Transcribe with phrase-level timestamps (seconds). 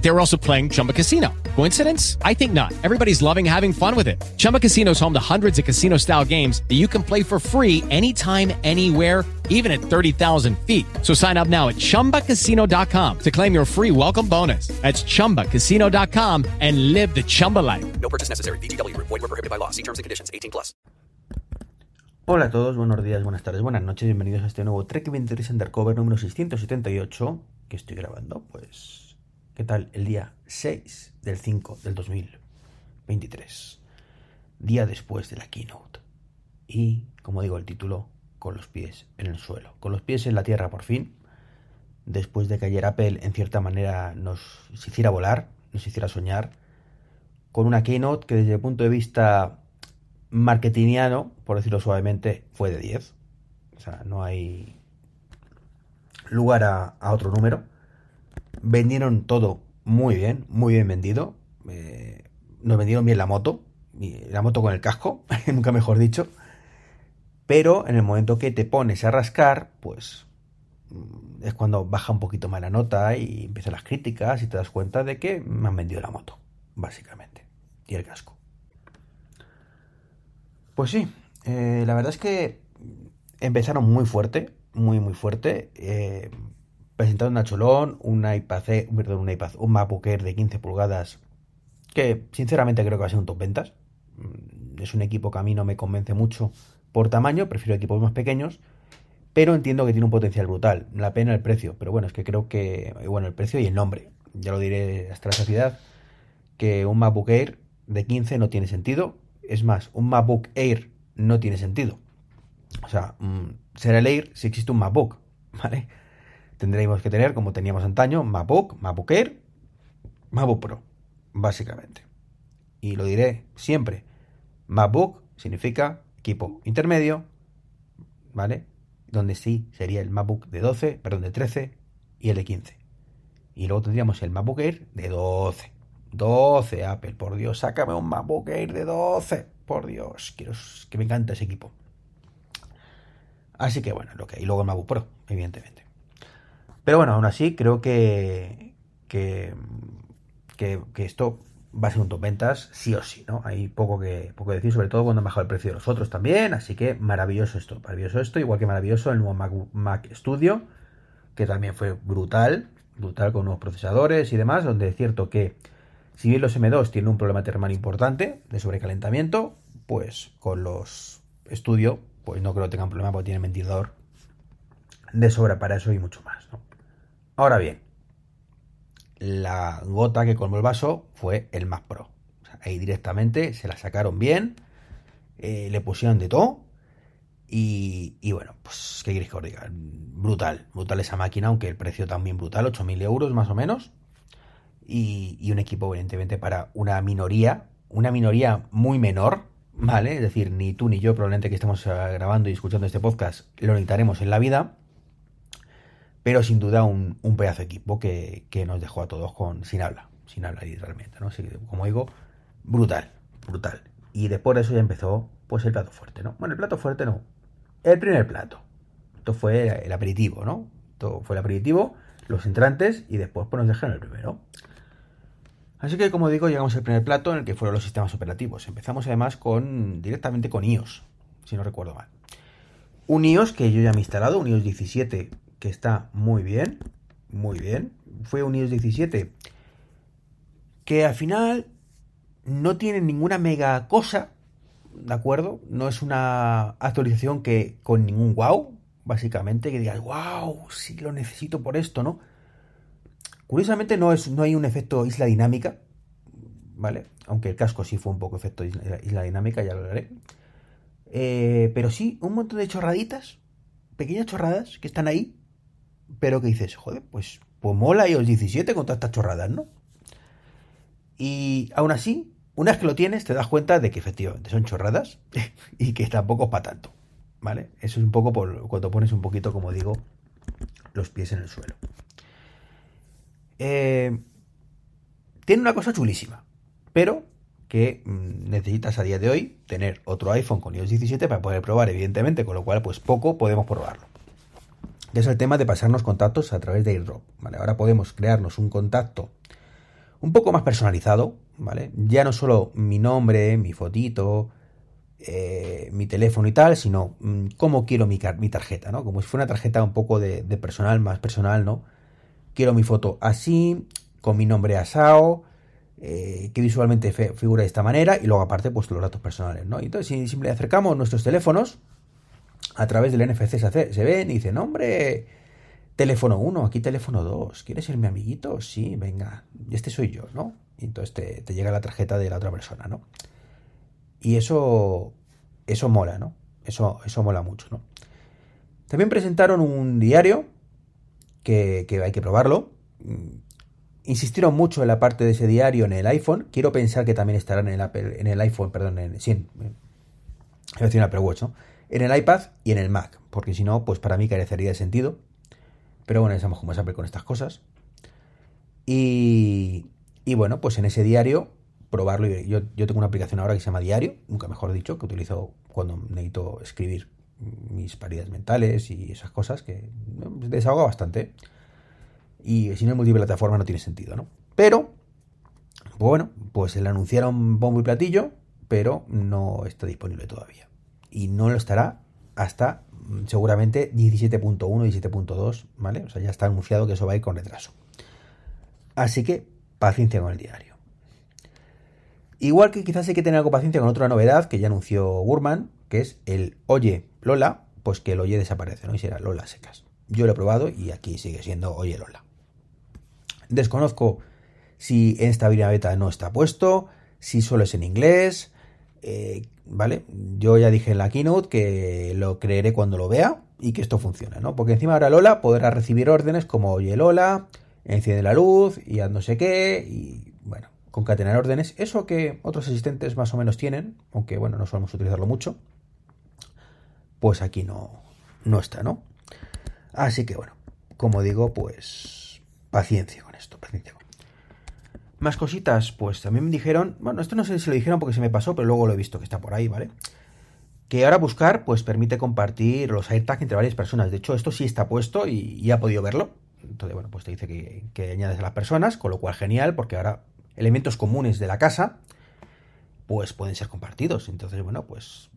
[0.00, 1.32] They were also playing Chumba Casino.
[1.56, 2.16] Coincidence?
[2.22, 2.72] I think not.
[2.82, 4.20] Everybody's loving having fun with it.
[4.38, 7.38] Chumba Casino is home to hundreds of casino style games that you can play for
[7.38, 10.86] free anytime, anywhere, even at 30,000 feet.
[11.02, 14.68] So sign up now at chumbacasino.com to claim your free welcome bonus.
[14.80, 18.00] That's chumbacasino.com and live the Chumba life.
[18.00, 18.58] No purchase necessary.
[18.58, 18.96] BGW.
[18.96, 19.68] Void were prohibited by law.
[19.70, 20.30] See terms and conditions.
[20.32, 20.74] 18 plus.
[22.26, 25.50] Hola a todos, buenos días, buenas tardes, buenas noches, bienvenidos a este nuevo Trek 23
[25.50, 29.09] Undercover número 678 que estoy grabando, pues,
[29.60, 29.90] ¿qué tal?
[29.92, 33.78] El día 6 del 5 del 2023,
[34.58, 36.00] día después de la keynote.
[36.66, 40.34] Y, como digo el título, con los pies en el suelo, con los pies en
[40.34, 41.14] la tierra por fin,
[42.06, 44.40] después de que ayer Apple en cierta manera nos
[44.72, 46.52] hiciera volar, nos hiciera soñar,
[47.52, 49.58] con una keynote que desde el punto de vista
[50.30, 53.12] marketingiano, por decirlo suavemente, fue de 10.
[53.76, 54.74] O sea, no hay
[56.30, 57.64] lugar a, a otro número.
[58.62, 61.34] Vendieron todo muy bien, muy bien vendido.
[61.68, 62.24] Eh,
[62.62, 63.62] nos vendieron bien la moto,
[63.94, 66.28] la moto con el casco, nunca mejor dicho.
[67.46, 70.26] Pero en el momento que te pones a rascar, pues
[70.90, 74.56] mm, es cuando baja un poquito más la nota y empiezan las críticas y te
[74.56, 76.38] das cuenta de que me han vendido la moto,
[76.74, 77.46] básicamente,
[77.86, 78.36] y el casco.
[80.74, 81.12] Pues sí,
[81.44, 82.62] eh, la verdad es que
[83.40, 85.70] empezaron muy fuerte, muy muy fuerte.
[85.74, 86.30] Eh,
[87.00, 88.62] presentaron a Cholón, un iPad,
[88.94, 91.18] perdón, un iPad, un MacBook Air de 15 pulgadas,
[91.94, 93.72] que sinceramente creo que va a ser un top ventas.
[94.18, 96.52] Mm, Es un equipo que a mí no me convence mucho
[96.92, 98.60] por tamaño, prefiero equipos más pequeños,
[99.32, 100.88] pero entiendo que tiene un potencial brutal.
[100.94, 103.72] La pena el precio, pero bueno, es que creo que, bueno, el precio y el
[103.72, 105.78] nombre, ya lo diré hasta la saciedad,
[106.58, 109.16] que un MacBook Air de 15 no tiene sentido.
[109.42, 111.98] Es más, un MacBook Air no tiene sentido.
[112.82, 115.16] O sea, mm, será el Air si existe un MacBook,
[115.62, 115.88] ¿vale?
[116.60, 119.40] Tendríamos que tener, como teníamos antaño, MacBook, MacBook Air,
[120.30, 120.82] MacBook Pro,
[121.32, 122.04] básicamente.
[122.82, 124.04] Y lo diré siempre.
[124.66, 127.24] MacBook significa equipo intermedio,
[128.34, 128.66] ¿vale?
[129.06, 131.78] Donde sí sería el MacBook de 12, perdón, de 13
[132.18, 132.76] y el de 15.
[133.54, 135.72] Y luego tendríamos el MacBook Air de 12.
[136.12, 139.46] 12, Apple, por Dios, sácame un MacBook Air de 12.
[139.64, 140.52] Por Dios, quiero
[140.90, 141.72] que me encanta ese equipo.
[143.56, 145.89] Así que bueno, lo que y luego el MacBook Pro, evidentemente.
[146.84, 148.70] Pero bueno, aún así creo que
[149.10, 149.54] que,
[150.56, 151.40] que, esto
[151.74, 153.42] va a ser un top ventas sí o sí, ¿no?
[153.44, 156.10] Hay poco que, poco decir, sobre todo cuando han bajado el precio de los otros
[156.10, 160.62] también, así que maravilloso esto, maravilloso esto, igual que maravilloso el nuevo Mac, Mac Studio,
[161.34, 165.56] que también fue brutal, brutal con nuevos procesadores y demás, donde es cierto que
[166.14, 169.54] si bien los M2 tienen un problema termal importante de sobrecalentamiento,
[169.86, 171.20] pues con los
[171.50, 173.92] Studio, pues no creo que tengan problema porque tienen ventilador
[175.12, 176.69] de sobra para eso y mucho más, ¿no?
[177.40, 177.80] Ahora bien,
[179.16, 182.10] la gota que colmó el vaso fue el Mac Pro.
[182.60, 184.56] Ahí directamente se la sacaron bien,
[185.38, 186.60] eh, le pusieron de todo.
[187.48, 189.66] Y, bueno, pues, ¿qué queréis que os diga?
[189.70, 193.90] Brutal, brutal esa máquina, aunque el precio también brutal, 8.000 euros más o menos.
[194.84, 200.16] Y, y, un equipo, evidentemente, para una minoría, una minoría muy menor, ¿vale?
[200.16, 203.72] Es decir, ni tú ni yo, probablemente que estemos grabando y escuchando este podcast, lo
[203.72, 204.76] necesitaremos en la vida
[206.22, 209.82] pero sin duda un, pedazo de equipo que, que, nos dejó a todos con sin
[209.82, 211.28] habla, sin habla literalmente, ¿no?
[211.28, 212.06] Así que, como digo,
[212.64, 213.10] brutal,
[213.46, 213.82] brutal.
[214.12, 216.36] Y después de eso ya empezó, pues, el plato fuerte, ¿no?
[216.38, 217.22] Bueno, el plato fuerte no,
[217.82, 218.60] el primer plato.
[219.16, 220.68] Esto fue el aperitivo, ¿no?
[220.92, 221.94] Esto fue el aperitivo,
[222.26, 224.38] los entrantes y después pues nos dejaron el primero.
[225.78, 228.68] Así que, como digo, llegamos al primer plato en el que fueron los sistemas operativos.
[228.68, 231.02] Empezamos además con directamente con iOS,
[231.44, 232.08] si no recuerdo mal.
[233.06, 236.80] Un iOS que yo ya me he instalado, un iOS 17 que está muy bien,
[237.30, 237.92] muy bien.
[238.24, 239.30] Fue un iOS 17
[240.84, 241.66] que al final
[242.44, 244.30] no tiene ninguna mega cosa,
[244.92, 245.60] ¿de acuerdo?
[245.68, 251.62] No es una actualización que con ningún wow, básicamente, que digas, wow, sí lo necesito
[251.62, 252.18] por esto, ¿no?
[253.46, 255.76] Curiosamente no, es, no hay un efecto isla dinámica,
[256.74, 257.06] ¿vale?
[257.26, 260.10] Aunque el casco sí fue un poco efecto isla, dinámica, ya lo haré.
[261.06, 263.38] Eh, pero sí, un montón de chorraditas,
[263.96, 265.36] pequeñas chorradas que están ahí,
[266.18, 269.66] pero que dices, joder, pues, pues mola iOS 17 con todas estas chorradas, ¿no?
[271.16, 274.64] Y aún así, una vez que lo tienes, te das cuenta de que efectivamente son
[274.64, 275.18] chorradas
[275.78, 276.92] y que tampoco es para tanto,
[277.40, 277.70] ¿vale?
[277.80, 279.96] Eso es un poco por cuando pones un poquito, como digo,
[280.94, 281.74] los pies en el suelo.
[283.58, 284.18] Eh,
[285.44, 286.44] tiene una cosa chulísima,
[286.92, 287.24] pero
[287.68, 291.62] que mm, necesitas a día de hoy tener otro iPhone con iOS 17 para poder
[291.62, 294.09] probar, evidentemente, con lo cual pues poco podemos probarlo.
[295.14, 297.56] Es el tema de pasarnos contactos a través de AirDrop, ¿vale?
[297.58, 299.30] Ahora podemos crearnos un contacto
[300.20, 301.90] un poco más personalizado, ¿vale?
[301.96, 304.50] Ya no solo mi nombre, mi fotito,
[305.18, 309.04] eh, mi teléfono y tal, sino mm, cómo quiero mi, tarjeta, ¿no?
[309.04, 311.82] Como si fuera una tarjeta un poco de, personal, más personal, ¿no?
[312.54, 313.86] Quiero mi foto así,
[314.20, 315.44] con mi nombre asao,
[316.00, 319.80] eh, que visualmente figura de esta manera, y luego aparte, pues los datos personales, ¿no?
[319.80, 321.78] Entonces, si simplemente acercamos nuestros teléfonos,
[322.80, 325.26] a través del NFC se, hace, se ven y dicen, hombre,
[325.96, 328.62] teléfono 1, aquí teléfono 2, ¿quieres ser mi amiguito?
[328.62, 330.54] Sí, venga, este soy yo, ¿no?
[330.78, 333.02] Y entonces te, te llega la tarjeta de la otra persona, ¿no?
[334.22, 335.12] Y eso,
[335.66, 336.32] eso mola, ¿no?
[336.64, 337.82] Eso, eso mola mucho, ¿no?
[338.88, 340.46] También presentaron un diario
[341.42, 342.70] que, hay que probarlo.
[344.04, 346.48] Insistieron mucho en la parte de ese diario en el iPhone.
[346.50, 349.48] Quiero pensar que también estará en el Apple, en el iPhone, perdón, en, sí, en,
[350.80, 351.52] en Apple Watch, ¿no?
[351.90, 354.74] En el iPad y en el Mac, porque si no, pues para mí carecería de
[354.74, 355.18] sentido.
[356.06, 357.60] Pero bueno, ya sabemos cómo es Apple con estas cosas.
[358.86, 359.86] Y,
[360.24, 361.50] y bueno, pues en ese diario
[361.90, 362.28] probarlo.
[362.28, 365.52] Yo, yo tengo una aplicación ahora que se llama Diario, nunca mejor dicho, que utilizo
[365.68, 367.08] cuando necesito escribir
[367.38, 369.90] mis paridades mentales y esas cosas que
[370.46, 371.32] desahoga bastante.
[372.42, 374.26] Y si no es multiplataforma no tiene sentido, ¿no?
[374.54, 374.92] Pero,
[375.98, 378.30] bueno, pues se le anunciaron bombo y platillo,
[378.68, 380.69] pero no está disponible todavía.
[381.10, 382.00] Y no lo estará
[382.36, 386.04] hasta mm, seguramente 17.1 y 17.2, ¿vale?
[386.04, 387.72] O sea, ya está anunciado que eso va a ir con retraso.
[388.94, 389.46] Así que
[389.78, 390.74] paciencia con el diario.
[392.38, 395.70] Igual que quizás hay que tener algo paciencia con otra novedad que ya anunció Gurman,
[395.88, 398.94] que es el Oye Lola, pues que el Oye desaparece, ¿no?
[398.94, 399.84] Y será Lola secas.
[400.08, 402.24] Yo lo he probado y aquí sigue siendo Oye Lola.
[403.50, 404.18] Desconozco
[404.78, 406.86] si esta beta no está puesto,
[407.18, 408.52] si solo es en inglés,
[409.02, 410.04] eh, ¿vale?
[410.38, 413.98] Yo ya dije en la keynote que lo creeré cuando lo vea y que esto
[413.98, 414.56] funcione, ¿no?
[414.56, 417.46] Porque encima ahora Lola podrá recibir órdenes como Oye Lola,
[417.84, 422.66] enciende la luz y haz no sé qué, y bueno, concatenar órdenes, eso que otros
[422.68, 425.56] asistentes más o menos tienen, aunque bueno, no solemos utilizarlo mucho,
[427.20, 428.02] pues aquí no,
[428.44, 429.02] no está, ¿no?
[429.92, 430.54] Así que bueno,
[430.96, 433.99] como digo, pues paciencia con esto, paciencia.
[435.20, 438.22] Más cositas, pues también me dijeron, bueno, esto no sé si lo dijeron porque se
[438.22, 439.90] me pasó, pero luego lo he visto que está por ahí, ¿vale?
[440.88, 444.10] Que ahora buscar, pues permite compartir los AirTags entre varias personas.
[444.10, 446.30] De hecho, esto sí está puesto y ya ha podido verlo.
[446.62, 449.74] Entonces, bueno, pues te dice que, que añades a las personas, con lo cual genial,
[449.74, 450.22] porque ahora
[450.56, 451.98] elementos comunes de la casa,
[453.06, 454.30] pues pueden ser compartidos.
[454.30, 455.28] Entonces, bueno, pues,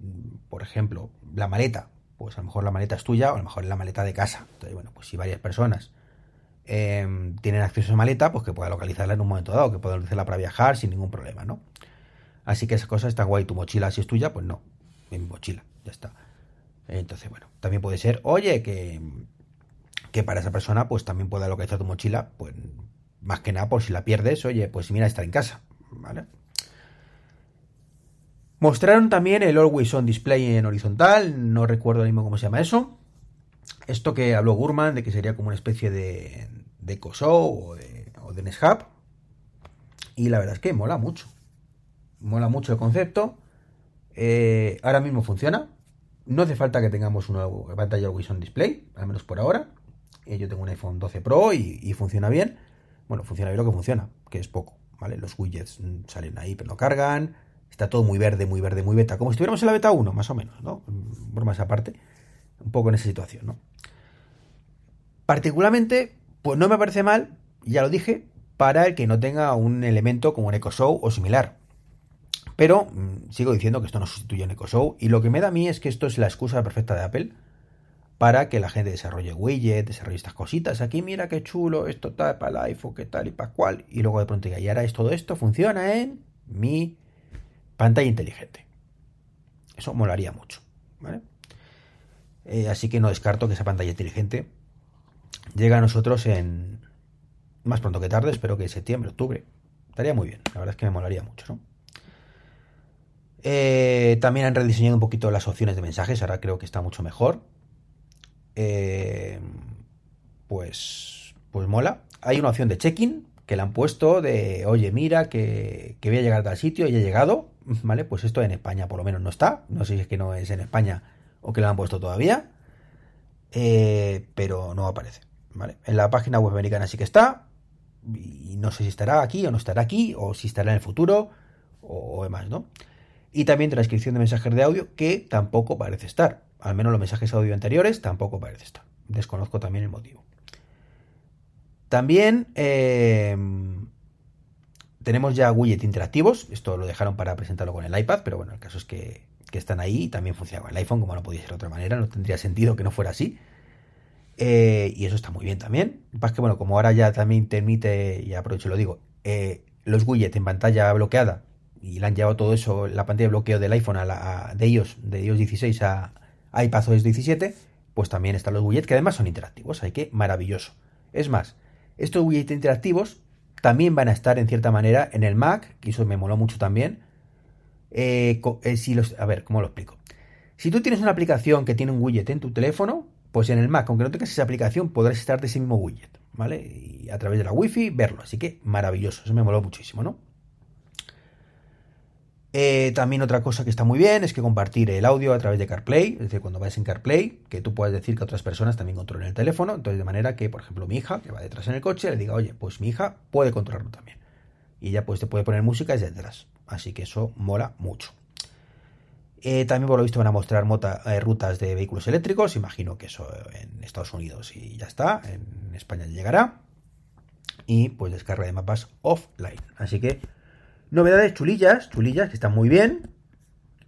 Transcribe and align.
por 0.49 0.61
ejemplo, 0.61 1.09
la 1.35 1.49
maleta, 1.49 1.89
pues 2.17 2.37
a 2.37 2.41
lo 2.41 2.45
mejor 2.45 2.63
la 2.63 2.71
maleta 2.71 2.95
es 2.95 3.03
tuya 3.03 3.31
o 3.31 3.35
a 3.35 3.37
lo 3.37 3.43
mejor 3.43 3.63
es 3.63 3.69
la 3.69 3.75
maleta 3.75 4.05
de 4.05 4.13
casa. 4.13 4.47
Entonces, 4.53 4.73
bueno, 4.75 4.91
pues 4.93 5.09
si 5.09 5.17
varias 5.17 5.39
personas 5.39 5.91
eh, 6.65 7.33
tienen 7.41 7.61
acceso 7.61 7.93
a 7.93 7.95
maleta, 7.95 8.31
pues 8.31 8.43
que 8.43 8.53
pueda 8.53 8.69
localizarla 8.69 9.13
en 9.13 9.21
un 9.21 9.27
momento 9.27 9.51
dado, 9.51 9.71
que 9.71 9.79
pueda 9.79 9.95
utilizarla 9.95 10.25
para 10.25 10.37
viajar 10.37 10.77
sin 10.77 10.89
ningún 10.89 11.11
problema, 11.11 11.45
¿no? 11.45 11.59
Así 12.45 12.67
que 12.67 12.75
esa 12.75 12.87
cosa 12.87 13.07
está 13.07 13.23
guay. 13.23 13.45
Tu 13.45 13.55
mochila, 13.55 13.91
si 13.91 14.01
es 14.01 14.07
tuya, 14.07 14.33
pues 14.33 14.45
no, 14.45 14.61
mi 15.11 15.19
mochila, 15.19 15.63
ya 15.83 15.91
está. 15.91 16.13
Entonces, 16.87 17.29
bueno, 17.29 17.47
también 17.59 17.81
puede 17.81 17.97
ser, 17.97 18.19
oye, 18.23 18.61
que, 18.61 19.01
que 20.11 20.23
para 20.23 20.41
esa 20.41 20.51
persona, 20.51 20.87
pues 20.87 21.05
también 21.05 21.29
pueda 21.29 21.47
localizar 21.47 21.77
tu 21.77 21.85
mochila, 21.85 22.31
pues 22.37 22.53
más 23.21 23.39
que 23.39 23.53
nada 23.53 23.69
por 23.69 23.81
si 23.81 23.93
la 23.93 24.03
pierdes, 24.03 24.45
oye, 24.45 24.67
pues 24.67 24.91
mira, 24.91 25.05
está 25.05 25.23
en 25.23 25.31
casa, 25.31 25.61
¿vale? 25.91 26.25
Mostraron 28.59 29.09
también 29.09 29.43
el 29.43 29.57
Always 29.57 29.93
On 29.93 30.05
Display 30.05 30.55
en 30.55 30.65
horizontal, 30.65 31.53
no 31.53 31.65
recuerdo 31.65 32.03
ahora 32.03 32.13
cómo 32.15 32.37
se 32.37 32.43
llama 32.43 32.61
eso. 32.61 32.97
Esto 33.87 34.13
que 34.13 34.35
habló 34.35 34.53
Gurman 34.53 34.95
de 34.95 35.03
que 35.03 35.11
sería 35.11 35.35
como 35.35 35.47
una 35.47 35.55
especie 35.55 35.91
de, 35.91 36.47
de 36.79 36.99
COSO 36.99 37.33
o 37.33 37.75
de, 37.75 38.11
o 38.21 38.33
de. 38.33 38.53
Y 40.15 40.29
la 40.29 40.39
verdad 40.39 40.55
es 40.55 40.59
que 40.59 40.73
mola 40.73 40.97
mucho. 40.97 41.27
Mola 42.19 42.49
mucho 42.49 42.71
el 42.71 42.77
concepto. 42.77 43.37
Eh, 44.15 44.77
ahora 44.83 45.01
mismo 45.01 45.23
funciona. 45.23 45.69
No 46.25 46.43
hace 46.43 46.55
falta 46.55 46.81
que 46.81 46.89
tengamos 46.89 47.29
una 47.29 47.47
pantalla 47.75 48.07
Always 48.07 48.29
Display, 48.39 48.89
al 48.95 49.07
menos 49.07 49.23
por 49.23 49.39
ahora. 49.39 49.71
Eh, 50.25 50.37
yo 50.37 50.47
tengo 50.47 50.61
un 50.61 50.69
iPhone 50.69 50.99
12 50.99 51.21
Pro 51.21 51.51
y 51.51 51.93
funciona 51.93 52.29
bien. 52.29 52.57
Bueno, 53.07 53.23
funciona 53.23 53.51
bien 53.51 53.57
lo 53.57 53.65
que 53.65 53.75
funciona, 53.75 54.09
que 54.29 54.39
es 54.39 54.47
poco, 54.47 54.77
¿vale? 54.99 55.17
Los 55.17 55.37
widgets 55.37 55.79
mm, 55.79 56.05
salen 56.07 56.37
ahí, 56.37 56.55
pero 56.55 56.69
no 56.69 56.77
cargan. 56.77 57.35
Está 57.69 57.89
todo 57.89 58.03
muy 58.03 58.17
verde, 58.17 58.45
muy 58.45 58.61
verde, 58.61 58.83
muy 58.83 58.95
beta. 58.95 59.17
Como 59.17 59.31
si 59.31 59.35
estuviéramos 59.35 59.61
en 59.61 59.67
la 59.67 59.73
beta 59.73 59.91
1, 59.91 60.13
más 60.13 60.29
o 60.29 60.35
menos, 60.35 60.61
¿no? 60.63 60.83
Mm, 60.87 61.33
bromas 61.33 61.59
aparte. 61.59 61.93
Un 62.63 62.71
poco 62.71 62.89
en 62.89 62.95
esa 62.95 63.05
situación, 63.05 63.45
¿no? 63.45 63.59
Particularmente, 65.25 66.15
pues 66.41 66.57
no 66.57 66.67
me 66.67 66.77
parece 66.77 67.03
mal, 67.03 67.37
ya 67.65 67.81
lo 67.81 67.89
dije, 67.89 68.25
para 68.57 68.85
el 68.85 68.95
que 68.95 69.07
no 69.07 69.19
tenga 69.19 69.53
un 69.55 69.83
elemento 69.83 70.33
como 70.33 70.47
un 70.47 70.53
Echo 70.53 70.71
Show 70.71 70.99
o 71.01 71.11
similar. 71.11 71.57
Pero 72.55 72.85
mm, 72.85 73.31
sigo 73.31 73.53
diciendo 73.53 73.81
que 73.81 73.87
esto 73.87 73.99
no 73.99 74.05
sustituye 74.05 74.43
un 74.43 74.51
Echo 74.51 74.67
Show. 74.67 74.97
Y 74.99 75.09
lo 75.09 75.21
que 75.21 75.29
me 75.29 75.41
da 75.41 75.47
a 75.47 75.51
mí 75.51 75.67
es 75.67 75.79
que 75.79 75.89
esto 75.89 76.07
es 76.07 76.17
la 76.17 76.27
excusa 76.27 76.61
perfecta 76.63 76.95
de 76.95 77.01
Apple 77.01 77.29
para 78.17 78.47
que 78.47 78.59
la 78.59 78.69
gente 78.69 78.91
desarrolle 78.91 79.33
widgets, 79.33 79.87
desarrolle 79.87 80.15
estas 80.15 80.33
cositas. 80.33 80.81
Aquí 80.81 81.01
mira 81.01 81.27
qué 81.27 81.43
chulo, 81.43 81.87
esto 81.87 82.13
tal 82.13 82.37
para 82.37 82.51
el 82.51 82.71
iPhone, 82.71 82.93
qué 82.93 83.05
tal 83.05 83.27
y 83.27 83.31
para 83.31 83.51
cual. 83.51 83.85
Y 83.89 84.01
luego 84.01 84.19
de 84.19 84.25
pronto 84.25 84.47
diga, 84.47 84.59
y 84.59 84.69
ahora 84.69 84.83
es 84.83 84.93
todo 84.93 85.11
esto 85.11 85.35
funciona 85.35 85.95
en 85.95 86.23
mi 86.45 86.97
pantalla 87.75 88.07
inteligente. 88.07 88.65
Eso 89.75 89.93
molaría 89.93 90.31
mucho, 90.31 90.61
¿vale? 90.99 91.21
Eh, 92.45 92.69
así 92.69 92.89
que 92.89 92.99
no 92.99 93.09
descarto 93.09 93.47
que 93.47 93.53
esa 93.53 93.63
pantalla 93.63 93.91
inteligente 93.91 94.47
llegue 95.55 95.73
a 95.73 95.81
nosotros 95.81 96.25
en 96.25 96.79
más 97.63 97.79
pronto 97.79 97.99
que 97.99 98.09
tarde, 98.09 98.31
espero 98.31 98.57
que 98.57 98.63
en 98.63 98.69
septiembre, 98.69 99.09
octubre. 99.09 99.43
Estaría 99.89 100.13
muy 100.13 100.27
bien, 100.27 100.41
la 100.53 100.59
verdad 100.59 100.73
es 100.73 100.77
que 100.77 100.85
me 100.85 100.91
molaría 100.91 101.23
mucho, 101.23 101.45
¿no? 101.53 101.59
Eh, 103.43 104.17
también 104.21 104.45
han 104.45 104.55
rediseñado 104.55 104.95
un 104.95 105.01
poquito 105.01 105.29
las 105.29 105.47
opciones 105.47 105.75
de 105.75 105.81
mensajes, 105.81 106.21
ahora 106.21 106.39
creo 106.39 106.57
que 106.57 106.65
está 106.65 106.81
mucho 106.81 107.03
mejor. 107.03 107.41
Eh, 108.55 109.39
pues, 110.47 111.35
pues 111.51 111.67
mola. 111.67 112.01
Hay 112.21 112.39
una 112.39 112.49
opción 112.49 112.69
de 112.69 112.77
check-in 112.77 113.27
que 113.45 113.57
le 113.57 113.61
han 113.61 113.73
puesto 113.73 114.21
de, 114.21 114.65
oye, 114.65 114.91
mira, 114.91 115.27
que, 115.27 115.97
voy 116.01 116.17
a 116.17 116.21
llegar 116.21 116.39
a 116.39 116.43
tal 116.43 116.57
sitio 116.57 116.87
y 116.87 116.95
he 116.95 117.01
llegado, 117.01 117.49
¿vale? 117.83 118.05
Pues 118.05 118.23
esto 118.23 118.41
en 118.41 118.51
España 118.51 118.87
por 118.87 118.97
lo 118.97 119.03
menos 119.03 119.21
no 119.21 119.29
está. 119.29 119.65
No 119.67 119.83
sé 119.83 119.95
si 119.95 120.01
es 120.01 120.07
que 120.07 120.17
no 120.17 120.33
es 120.33 120.49
en 120.49 120.61
España 120.61 121.03
o 121.43 121.53
que 121.53 121.61
lo 121.61 121.69
han 121.69 121.75
puesto 121.75 121.99
todavía. 121.99 122.51
Eh, 123.51 124.27
pero 124.33 124.73
no 124.73 124.87
aparece, 124.87 125.21
¿vale? 125.53 125.77
En 125.85 125.95
la 125.95 126.09
página 126.09 126.39
web 126.39 126.53
americana 126.53 126.87
sí 126.87 126.97
que 126.97 127.03
está. 127.03 127.47
Y 128.05 128.55
no 128.57 128.71
sé 128.71 128.83
si 128.83 128.89
estará 128.89 129.21
aquí 129.21 129.45
o 129.45 129.51
no 129.51 129.57
estará 129.57 129.81
aquí, 129.81 130.15
o 130.17 130.33
si 130.33 130.47
estará 130.47 130.71
en 130.71 130.75
el 130.75 130.81
futuro, 130.81 131.29
o, 131.81 132.19
o 132.19 132.23
demás, 132.23 132.49
¿no? 132.49 132.65
Y 133.31 133.45
también 133.45 133.69
transcripción 133.69 134.15
de 134.15 134.19
mensajes 134.19 134.53
de 134.53 134.63
audio, 134.63 134.95
que 134.95 135.19
tampoco 135.19 135.77
parece 135.77 136.05
estar. 136.05 136.43
Al 136.59 136.75
menos 136.75 136.91
los 136.91 136.99
mensajes 136.99 137.31
de 137.31 137.37
audio 137.37 137.53
anteriores 137.53 138.01
tampoco 138.01 138.39
parece 138.39 138.65
estar. 138.65 138.83
Desconozco 139.07 139.59
también 139.59 139.83
el 139.83 139.89
motivo. 139.89 140.23
También 141.89 142.47
eh, 142.55 143.37
tenemos 145.03 145.35
ya 145.35 145.51
widgets 145.51 145.83
interactivos. 145.83 146.47
Esto 146.49 146.77
lo 146.77 146.87
dejaron 146.87 147.15
para 147.15 147.35
presentarlo 147.35 147.73
con 147.73 147.85
el 147.85 147.97
iPad, 147.97 148.21
pero 148.23 148.37
bueno, 148.37 148.53
el 148.53 148.59
caso 148.59 148.77
es 148.77 148.85
que, 148.85 149.27
que 149.53 149.59
están 149.59 149.79
ahí 149.79 150.05
y 150.05 150.07
también 150.09 150.35
funciona 150.35 150.63
con 150.63 150.71
el 150.71 150.77
iPhone, 150.77 150.99
como 150.99 151.13
no 151.13 151.21
podía 151.21 151.41
ser 151.41 151.49
de 151.49 151.55
otra 151.55 151.69
manera. 151.69 151.95
No 151.95 152.09
tendría 152.09 152.39
sentido 152.39 152.75
que 152.75 152.83
no 152.83 152.89
fuera 152.89 153.11
así. 153.11 153.37
Eh, 154.37 154.91
y 154.97 155.05
eso 155.05 155.15
está 155.15 155.29
muy 155.29 155.45
bien 155.45 155.59
también. 155.59 156.01
Lo 156.07 156.13
que 156.13 156.19
pasa 156.21 156.31
es 156.31 156.35
que, 156.35 156.41
bueno, 156.41 156.57
como 156.57 156.75
ahora 156.75 156.91
ya 156.91 157.13
también 157.13 157.47
te 157.47 157.57
permite, 157.57 158.23
y 158.25 158.33
aprovecho 158.33 158.67
y 158.67 158.71
lo 158.71 158.77
digo, 158.77 158.99
eh, 159.23 159.63
los 159.85 160.07
widgets 160.07 160.35
en 160.35 160.43
pantalla 160.43 160.91
bloqueada 160.91 161.43
y 161.83 161.99
le 161.99 162.07
han 162.07 162.15
llevado 162.15 162.35
todo 162.35 162.53
eso, 162.55 162.87
la 162.87 163.05
pantalla 163.05 163.25
de 163.25 163.29
bloqueo 163.29 163.59
del 163.59 163.73
iPhone 163.73 163.97
a 163.97 164.05
la, 164.05 164.49
a, 164.49 164.55
de 164.55 164.65
ellos, 164.65 164.97
de 165.03 165.21
iOS 165.23 165.37
16 165.37 165.81
a 165.83 166.13
iPadOS 166.51 167.03
17, 167.03 167.53
pues 167.93 168.09
también 168.09 168.35
están 168.35 168.55
los 168.55 168.63
widgets 168.63 168.87
que 168.87 168.95
además 168.95 169.15
son 169.15 169.27
interactivos, 169.27 169.83
hay 169.83 169.91
que 169.91 170.09
maravilloso. 170.13 170.73
Es 171.11 171.29
más, 171.29 171.55
estos 171.99 172.23
widgets 172.23 172.51
interactivos 172.51 173.21
también 173.61 173.93
van 173.93 174.07
a 174.07 174.13
estar 174.13 174.39
en 174.39 174.47
cierta 174.47 174.71
manera 174.71 175.07
en 175.13 175.23
el 175.23 175.35
Mac, 175.35 175.75
que 175.79 175.91
eso 175.91 176.05
me 176.05 176.17
moló 176.17 176.37
mucho 176.37 176.57
también. 176.57 177.02
Eh, 177.93 178.41
eh, 178.63 178.77
si 178.77 178.95
los, 178.95 179.17
a 179.19 179.25
ver, 179.25 179.43
¿cómo 179.43 179.61
lo 179.61 179.67
explico? 179.67 179.97
Si 180.57 180.71
tú 180.71 180.81
tienes 180.81 180.99
una 180.99 181.11
aplicación 181.11 181.63
que 181.63 181.75
tiene 181.75 181.91
un 181.91 182.01
widget 182.01 182.29
en 182.29 182.39
tu 182.39 182.51
teléfono, 182.51 183.07
pues 183.31 183.49
en 183.49 183.59
el 183.59 183.69
Mac, 183.69 183.87
aunque 183.89 184.03
no 184.03 184.11
tengas 184.11 184.31
esa 184.31 184.43
aplicación, 184.43 184.89
podrás 184.89 185.17
estar 185.17 185.39
de 185.39 185.47
ese 185.47 185.59
mismo 185.59 185.75
widget, 185.75 186.19
¿vale? 186.33 186.61
Y 186.61 187.09
a 187.11 187.17
través 187.17 187.37
de 187.39 187.45
la 187.45 187.51
Wi-Fi 187.51 187.91
verlo. 187.91 188.21
Así 188.21 188.37
que 188.37 188.59
maravilloso, 188.63 189.21
eso 189.23 189.33
me 189.33 189.43
moló 189.43 189.61
muchísimo, 189.61 190.03
¿no? 190.03 190.17
Eh, 192.55 192.91
también 192.93 193.23
otra 193.23 193.41
cosa 193.41 193.63
que 193.63 193.71
está 193.71 193.83
muy 193.83 193.97
bien 193.97 194.23
es 194.23 194.31
que 194.31 194.41
compartir 194.43 194.91
el 194.91 195.05
audio 195.05 195.33
a 195.33 195.39
través 195.39 195.57
de 195.57 195.65
CarPlay, 195.65 196.13
es 196.13 196.19
decir, 196.19 196.39
cuando 196.39 196.59
vayas 196.59 196.77
en 196.77 196.83
CarPlay, 196.83 197.39
que 197.49 197.61
tú 197.61 197.73
puedas 197.73 197.91
decir 197.91 198.15
que 198.15 198.23
otras 198.23 198.43
personas 198.43 198.77
también 198.77 198.95
controlen 198.95 199.29
el 199.29 199.33
teléfono, 199.33 199.73
entonces 199.73 199.97
de 199.97 200.03
manera 200.03 200.35
que, 200.35 200.49
por 200.49 200.61
ejemplo, 200.61 200.85
mi 200.85 200.97
hija, 200.97 201.19
que 201.21 201.31
va 201.31 201.41
detrás 201.41 201.67
en 201.67 201.73
el 201.73 201.81
coche, 201.81 202.11
le 202.11 202.17
diga, 202.17 202.35
oye, 202.35 202.53
pues 202.53 202.79
mi 202.79 202.89
hija 202.89 203.15
puede 203.31 203.51
controlarlo 203.51 203.89
también. 203.89 204.19
Y 204.79 204.89
ella 204.89 205.03
pues 205.03 205.19
te 205.19 205.25
puede 205.25 205.43
poner 205.43 205.63
música 205.63 205.93
desde 205.93 206.11
detrás. 206.11 206.45
Así 206.67 206.93
que 206.93 207.03
eso 207.03 207.31
mola 207.35 207.73
mucho. 207.77 208.11
Eh, 209.41 209.65
también 209.65 209.87
por 209.87 209.97
lo 209.97 210.03
visto 210.03 210.19
van 210.19 210.27
a 210.27 210.31
mostrar 210.31 210.65
eh, 211.05 211.19
rutas 211.19 211.59
de 211.59 211.75
vehículos 211.75 212.07
eléctricos, 212.07 212.55
imagino 212.55 212.97
que 212.97 213.07
eso 213.07 213.27
en 213.53 213.83
Estados 213.83 214.13
Unidos 214.13 214.55
y 214.55 214.77
ya 214.77 214.87
está, 214.87 215.21
en 215.25 215.75
España 215.75 216.05
llegará. 216.05 216.61
Y 217.65 217.89
pues 217.89 218.11
descarga 218.11 218.45
de 218.45 218.53
mapas 218.53 218.89
offline. 219.01 219.61
Así 219.77 219.99
que 219.99 220.19
Novedades 220.93 221.33
chulillas, 221.33 221.89
chulillas, 221.89 222.29
que 222.29 222.35
están 222.35 222.53
muy 222.53 222.69
bien, 222.69 223.09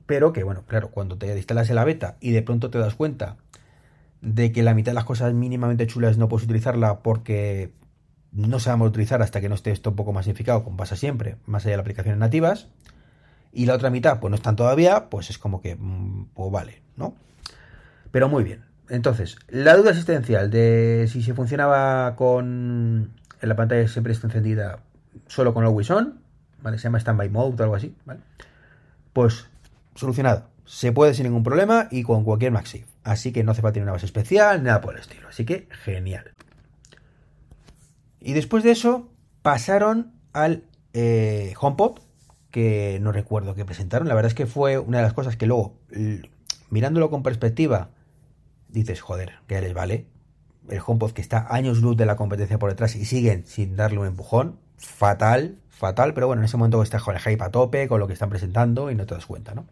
pero 0.07 0.33
que 0.33 0.41
bueno, 0.41 0.63
claro, 0.65 0.89
cuando 0.89 1.19
te 1.19 1.37
instalas 1.37 1.69
en 1.69 1.75
la 1.75 1.85
beta 1.85 2.17
y 2.19 2.31
de 2.31 2.41
pronto 2.41 2.71
te 2.71 2.79
das 2.79 2.95
cuenta 2.95 3.37
de 4.21 4.51
que 4.51 4.63
la 4.63 4.73
mitad 4.73 4.89
de 4.89 4.95
las 4.95 5.05
cosas 5.05 5.31
mínimamente 5.31 5.85
chulas 5.85 6.17
no 6.17 6.27
puedes 6.27 6.45
utilizarla 6.45 7.03
porque 7.03 7.73
no 8.35 8.59
sabemos 8.59 8.89
utilizar 8.89 9.21
hasta 9.21 9.41
que 9.41 9.49
no 9.49 9.55
esté 9.55 9.71
esto 9.71 9.91
un 9.91 9.95
poco 9.95 10.13
más 10.13 10.25
significado, 10.25 10.63
como 10.63 10.77
pasa 10.77 10.95
siempre, 10.95 11.37
más 11.45 11.63
allá 11.63 11.71
de 11.71 11.77
las 11.77 11.83
aplicaciones 11.83 12.19
nativas, 12.19 12.67
y 13.51 13.65
la 13.65 13.75
otra 13.75 13.89
mitad 13.89 14.19
pues 14.19 14.29
no 14.29 14.35
están 14.35 14.55
todavía, 14.55 15.09
pues 15.09 15.29
es 15.29 15.37
como 15.37 15.61
que, 15.61 15.75
mm, 15.75 16.27
pues 16.33 16.51
vale, 16.51 16.81
¿no? 16.97 17.15
Pero 18.11 18.29
muy 18.29 18.43
bien. 18.43 18.65
Entonces, 18.89 19.37
la 19.47 19.75
duda 19.75 19.91
existencial 19.91 20.51
de 20.51 21.07
si 21.09 21.23
se 21.23 21.33
funcionaba 21.33 22.15
con 22.15 23.11
en 23.41 23.49
la 23.49 23.55
pantalla 23.55 23.87
siempre 23.87 24.13
está 24.13 24.27
encendida 24.27 24.79
solo 25.27 25.53
con 25.53 25.63
Always 25.63 25.89
On, 25.91 26.19
¿vale? 26.61 26.77
Se 26.77 26.83
llama 26.83 26.99
Standby 26.99 27.29
Mode 27.29 27.55
o 27.59 27.63
algo 27.63 27.75
así, 27.75 27.95
¿vale? 28.05 28.19
Pues 29.13 29.47
solucionado. 29.95 30.49
Se 30.65 30.91
puede 30.91 31.13
sin 31.13 31.25
ningún 31.25 31.43
problema 31.43 31.87
y 31.91 32.03
con 32.03 32.23
cualquier 32.23 32.51
MagSafe. 32.51 32.85
Así 33.03 33.31
que 33.31 33.43
no 33.43 33.51
hace 33.51 33.61
falta 33.61 33.79
una 33.79 33.91
base 33.91 34.07
especial, 34.07 34.63
nada 34.63 34.81
por 34.81 34.95
el 34.95 35.01
estilo. 35.01 35.27
Así 35.29 35.45
que 35.45 35.67
genial. 35.83 36.34
Y 38.25 38.33
después 38.33 38.63
de 38.63 38.71
eso 38.71 39.11
pasaron 39.43 40.11
al 40.33 40.63
eh, 40.93 41.53
HomePod, 41.61 41.99
que 42.49 42.97
no 42.99 43.11
recuerdo 43.11 43.53
que 43.53 43.65
presentaron. 43.65 44.07
La 44.07 44.15
verdad 44.15 44.29
es 44.29 44.33
que 44.33 44.47
fue 44.47 44.79
una 44.79 44.97
de 44.97 45.03
las 45.03 45.13
cosas 45.13 45.37
que 45.37 45.45
luego, 45.45 45.77
mirándolo 46.71 47.11
con 47.11 47.21
perspectiva, 47.21 47.91
dices, 48.67 48.99
joder, 48.99 49.33
que 49.45 49.53
ya 49.53 49.61
les 49.61 49.75
vale. 49.75 50.07
El 50.69 50.81
HomePod 50.83 51.11
que 51.11 51.21
está 51.21 51.45
años 51.53 51.81
luz 51.81 51.97
de 51.97 52.07
la 52.07 52.15
competencia 52.15 52.57
por 52.57 52.71
detrás 52.71 52.95
y 52.95 53.05
siguen 53.05 53.45
sin 53.45 53.75
darle 53.75 53.99
un 53.99 54.07
empujón. 54.07 54.57
Fatal, 54.75 55.59
fatal, 55.69 56.15
pero 56.15 56.25
bueno, 56.25 56.41
en 56.41 56.45
ese 56.45 56.57
momento 56.57 56.81
estás 56.81 57.03
con 57.03 57.13
el 57.13 57.21
hype 57.21 57.43
a 57.43 57.51
tope, 57.51 57.87
con 57.87 57.99
lo 57.99 58.07
que 58.07 58.13
están 58.13 58.31
presentando 58.31 58.89
y 58.89 58.95
no 58.95 59.05
te 59.05 59.13
das 59.13 59.27
cuenta, 59.27 59.53
¿no? 59.53 59.67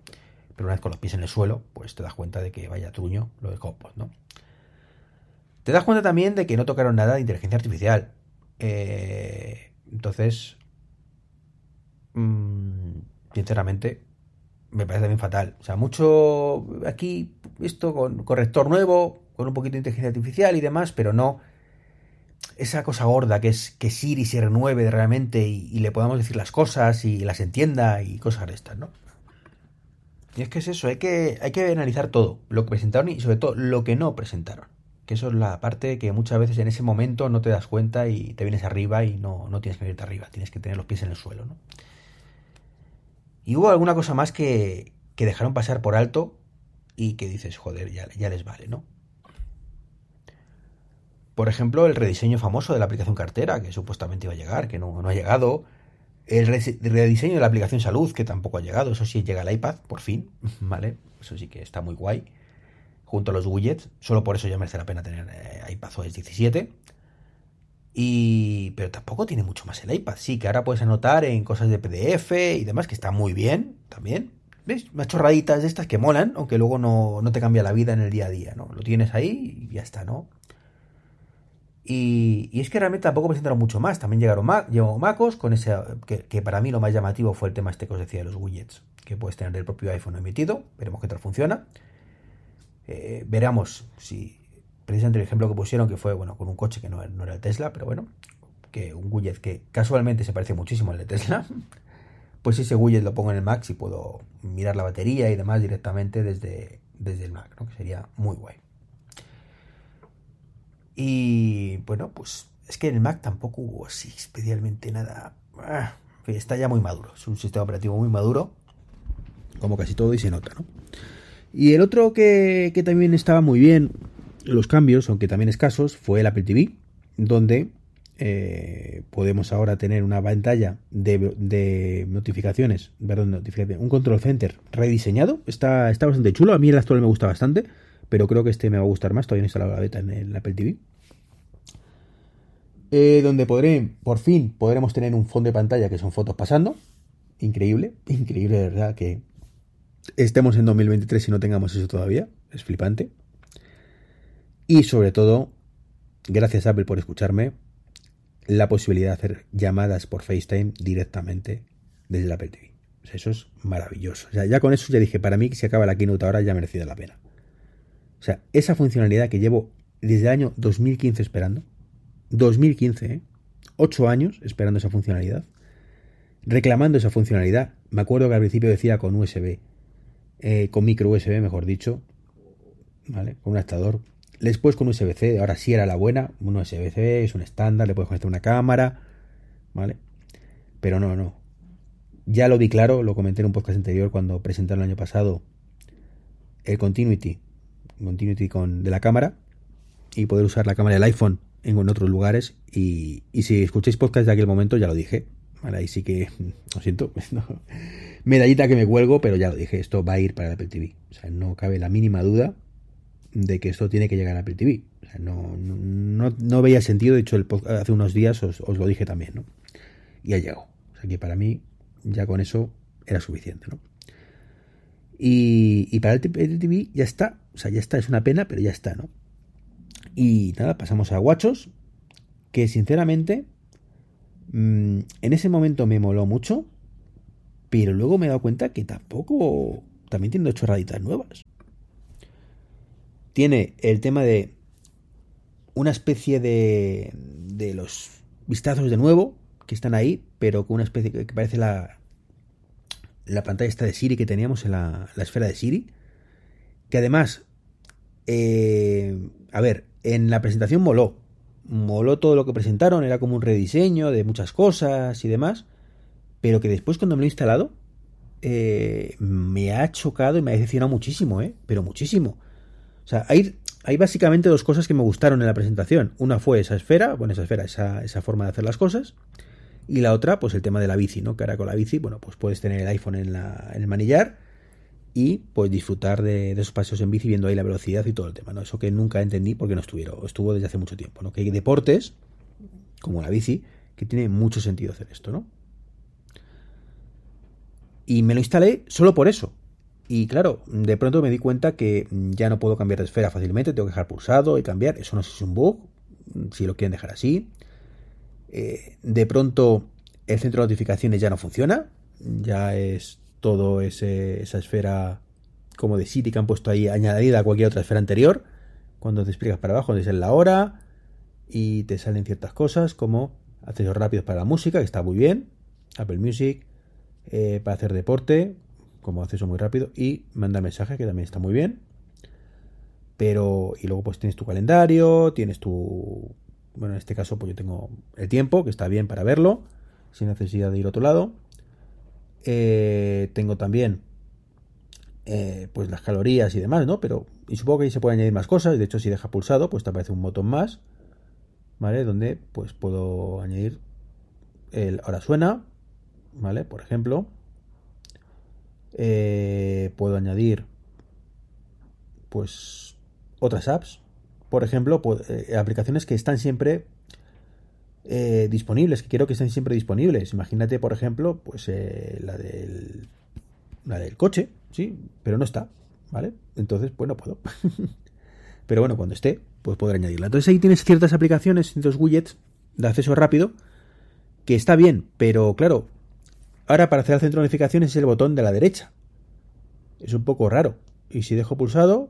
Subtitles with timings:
[0.55, 2.67] Pero una vez con los pies en el suelo, pues te das cuenta de que
[2.67, 4.11] vaya truño lo de HomePod, ¿no?
[5.63, 8.11] Te das cuenta también de que no tocaron nada de inteligencia artificial.
[8.65, 10.55] Eh, entonces,
[12.13, 12.99] mmm,
[13.33, 14.05] sinceramente,
[14.71, 15.57] me parece también fatal.
[15.59, 20.61] O sea, mucho aquí, esto con corrector nuevo, con un poquito de inteligencia artificial y
[20.61, 21.41] demás, pero no
[22.55, 26.37] esa cosa gorda que es que Siri se renueve realmente y, y, le podamos decir
[26.37, 28.91] las cosas y las entienda y cosas de estas, ¿no?
[30.37, 33.19] Y es que es eso, hay que, hay que analizar todo, lo que presentaron y
[33.19, 34.67] sobre todo lo que no presentaron.
[35.05, 38.07] Que eso es la parte que muchas veces en ese momento no te das cuenta
[38.07, 40.85] y te vienes arriba y no, no tienes que irte arriba, tienes que tener los
[40.85, 41.57] pies en el suelo, ¿no?
[43.45, 46.37] Y hubo alguna cosa más que, que dejaron pasar por alto
[46.95, 48.83] y que dices, joder, ya, ya les vale, ¿no?
[51.35, 54.77] Por ejemplo, el rediseño famoso de la aplicación cartera, que supuestamente iba a llegar, que
[54.77, 55.63] no, no ha llegado.
[56.27, 58.91] El rediseño de la aplicación salud, que tampoco ha llegado.
[58.91, 60.29] Eso sí llega al iPad, por fin.
[60.61, 60.97] ¿Vale?
[61.19, 62.25] Eso sí que está muy guay.
[63.05, 63.89] Junto a los widgets.
[63.99, 66.71] Solo por eso ya merece la pena tener eh, iPad OS 17.
[67.93, 68.71] Y...
[68.71, 70.15] Pero tampoco tiene mucho más el iPad.
[70.17, 73.77] Sí, que ahora puedes anotar en cosas de PDF y demás, que está muy bien
[73.89, 74.31] también.
[74.65, 74.93] ¿Ves?
[74.93, 77.99] Más chorraditas de estas que molan, aunque luego no, no te cambia la vida en
[77.99, 78.69] el día a día, ¿no?
[78.73, 80.27] Lo tienes ahí y ya está, ¿no?
[81.83, 83.99] Y, y, es que realmente tampoco presentaron mucho más.
[83.99, 85.75] También llegaron Mac, llegó MacOS con ese.
[86.05, 88.25] Que, que, para mí lo más llamativo fue el tema este que os decía de
[88.25, 90.63] los widgets, que puedes tener del propio iPhone emitido.
[90.77, 91.65] Veremos qué tal funciona.
[92.87, 94.39] Eh, veremos si.
[94.85, 97.39] Precisamente el ejemplo que pusieron, que fue bueno con un coche que no, era el
[97.39, 98.05] Tesla, pero bueno,
[98.71, 101.45] que un widget que casualmente se parece muchísimo al de Tesla.
[102.41, 105.61] Pues ese widget lo pongo en el Mac y puedo mirar la batería y demás
[105.61, 107.65] directamente desde, desde el Mac, ¿no?
[107.65, 108.57] que sería muy guay.
[110.97, 115.35] Y bueno, pues es que en el Mac tampoco hubo así especialmente nada.
[115.57, 115.95] Ah,
[116.27, 117.13] está ya muy maduro.
[117.15, 118.51] Es un sistema operativo muy maduro.
[119.59, 120.65] Como casi todo y se nota, ¿no?
[121.53, 123.91] Y el otro que, que también estaba muy bien,
[124.43, 126.71] los cambios, aunque también escasos, fue el Apple TV,
[127.15, 127.69] donde
[128.17, 135.39] eh, podemos ahora tener una pantalla de, de notificaciones, perdón, notificaciones, un control center rediseñado.
[135.45, 136.53] Está, está bastante chulo.
[136.53, 137.65] A mí el actual me gusta bastante
[138.13, 139.25] pero creo que este me va a gustar más.
[139.25, 140.75] Todavía no he instalado la beta en el Apple TV.
[142.91, 146.75] Eh, donde podré, por fin, podremos tener un fondo de pantalla que son fotos pasando.
[147.39, 149.21] increíble, increíble de verdad que
[150.17, 152.27] estemos en 2023 y no tengamos eso todavía.
[152.51, 153.09] Es flipante.
[154.67, 155.51] Y sobre todo,
[156.27, 157.51] gracias Apple por escucharme,
[158.47, 161.63] la posibilidad de hacer llamadas por FaceTime directamente
[162.09, 162.73] desde la Apple TV.
[163.13, 164.27] eso es maravilloso.
[164.29, 166.41] O sea, ya con eso ya dije, para mí que si acaba la keynote ahora
[166.41, 167.19] ya ha merecido la pena.
[168.19, 171.63] O sea, esa funcionalidad que llevo desde el año 2015 esperando,
[172.29, 173.21] 2015, ¿eh?
[173.75, 175.45] 8 años esperando esa funcionalidad,
[176.43, 177.73] reclamando esa funcionalidad.
[177.89, 179.59] Me acuerdo que al principio decía con USB,
[180.43, 182.01] eh, con micro USB, mejor dicho,
[183.07, 183.37] ¿vale?
[183.41, 184.01] Con un adaptador.
[184.39, 188.09] Después con USB-C, ahora sí era la buena, un USB-C es un estándar, le puedes
[188.09, 188.99] conectar una cámara,
[189.73, 189.97] ¿vale?
[190.81, 191.33] Pero no, no.
[192.25, 195.41] Ya lo vi claro, lo comenté en un podcast anterior cuando presentaron el año pasado
[196.65, 197.39] el Continuity,
[198.03, 199.35] Continuity con, de la cámara
[200.15, 202.55] y poder usar la cámara del iPhone en otros lugares.
[202.71, 205.25] Y, si escucháis podcast de aquel momento, ya lo dije.
[205.71, 206.29] Ahí sí que,
[206.75, 207.13] lo siento,
[208.23, 210.67] medallita que me cuelgo, pero ya lo dije, esto va a ir para el Apple
[210.67, 210.95] TV.
[211.11, 212.53] O sea, no cabe la mínima duda
[213.33, 214.83] de que esto tiene que llegar a Apple TV.
[215.01, 219.31] O sea, no, no, veía sentido, de hecho, hace unos días os, lo dije también,
[219.35, 219.45] ¿no?
[220.23, 220.67] Y ha llegado.
[220.93, 221.61] O sea que para mí,
[222.03, 222.69] ya con eso
[223.05, 223.79] era suficiente, ¿no?
[225.17, 227.39] Y, y para el Apple TV ya está.
[227.53, 229.09] O sea, ya está, es una pena, pero ya está, ¿no?
[230.15, 231.69] Y nada, pasamos a Guachos,
[232.51, 233.45] que sinceramente
[234.51, 236.65] mm, en ese momento me moló mucho,
[237.69, 241.43] pero luego me he dado cuenta que tampoco, también tiene dos chorraditas nuevas.
[243.33, 244.53] Tiene el tema de
[245.73, 248.11] una especie de, de los
[248.47, 249.35] vistazos de nuevo,
[249.65, 251.97] que están ahí, pero con una especie que parece la,
[253.25, 255.87] la pantalla esta de Siri que teníamos en la, la esfera de Siri,
[256.89, 257.43] que además,
[258.27, 259.17] eh,
[259.51, 261.17] a ver, en la presentación moló.
[261.65, 265.65] Moló todo lo que presentaron, era como un rediseño de muchas cosas y demás.
[266.41, 267.71] Pero que después cuando me lo he instalado,
[268.41, 271.53] eh, me ha chocado y me ha decepcionado muchísimo, ¿eh?
[271.65, 272.37] Pero muchísimo.
[273.05, 276.13] O sea, hay, hay básicamente dos cosas que me gustaron en la presentación.
[276.17, 279.13] Una fue esa esfera, bueno, esa esfera, esa, esa forma de hacer las cosas.
[279.87, 281.37] Y la otra, pues el tema de la bici, ¿no?
[281.37, 283.87] Que ahora con la bici, bueno, pues puedes tener el iPhone en, la, en el
[283.87, 284.37] manillar
[285.13, 288.33] y pues disfrutar de, esos paseos en bici viendo ahí la velocidad y todo el
[288.33, 288.61] tema, ¿no?
[288.61, 291.31] Eso que nunca entendí porque no estuvieron, estuvo desde hace mucho tiempo, ¿no?
[291.31, 292.13] Que hay deportes,
[293.01, 293.63] como la bici,
[293.95, 295.45] que tiene mucho sentido hacer esto, ¿no?
[298.05, 299.53] Y me lo instalé solo por eso.
[300.07, 303.71] Y claro, de pronto me di cuenta que ya no puedo cambiar de esfera fácilmente,
[303.73, 304.97] tengo que dejar pulsado y cambiar.
[304.97, 305.79] Eso no sé si es un bug,
[306.51, 307.47] si lo quieren dejar así.
[308.51, 309.85] Eh, de pronto
[310.27, 315.19] el centro de notificaciones ya no funciona, ya es todo esa esfera
[315.75, 318.45] como de City que han puesto ahí añadida a cualquier otra esfera anterior.
[318.99, 320.79] Cuando te explicas para abajo, donde es la hora
[321.49, 325.49] y te salen ciertas cosas como accesos rápidos para la música, que está muy bien,
[325.97, 326.65] Apple Music,
[327.25, 328.55] eh, para hacer deporte,
[329.01, 331.81] como acceso muy rápido, y mandar mensajes, que también está muy bien.
[333.17, 336.33] Pero, y luego pues tienes tu calendario, tienes tu,
[336.75, 339.63] bueno, en este caso pues yo tengo el tiempo, que está bien para verlo,
[340.13, 341.33] sin necesidad de ir a otro lado.
[342.45, 344.01] Eh, tengo también
[345.25, 346.99] eh, pues las calorías y demás, ¿no?
[346.99, 348.77] Pero y supongo que ahí se pueden añadir más cosas.
[348.77, 350.79] De hecho, si deja pulsado, pues te aparece un botón más,
[351.79, 352.03] ¿vale?
[352.03, 353.79] Donde pues puedo añadir
[354.71, 355.63] el ahora suena,
[356.33, 356.65] ¿vale?
[356.65, 357.27] Por ejemplo,
[358.93, 360.65] eh, puedo añadir
[362.29, 362.97] pues
[363.39, 363.99] otras apps,
[364.49, 365.01] por ejemplo,
[365.57, 366.85] aplicaciones que están siempre
[368.05, 370.33] eh, disponibles, que quiero que estén siempre disponibles.
[370.33, 373.07] Imagínate, por ejemplo, pues eh, la del
[373.85, 375.69] la del coche, sí, pero no está,
[376.11, 376.33] ¿vale?
[376.55, 377.37] Entonces, pues no puedo.
[378.65, 380.27] pero bueno, cuando esté, pues podré añadirla.
[380.27, 382.37] Entonces ahí tienes ciertas aplicaciones, ciertos widgets
[382.77, 383.51] de acceso rápido,
[384.45, 385.87] que está bien, pero claro,
[386.67, 388.91] ahora para hacer el centro de notificaciones es el botón de la derecha.
[389.99, 390.75] Es un poco raro.
[391.09, 392.09] Y si dejo pulsado,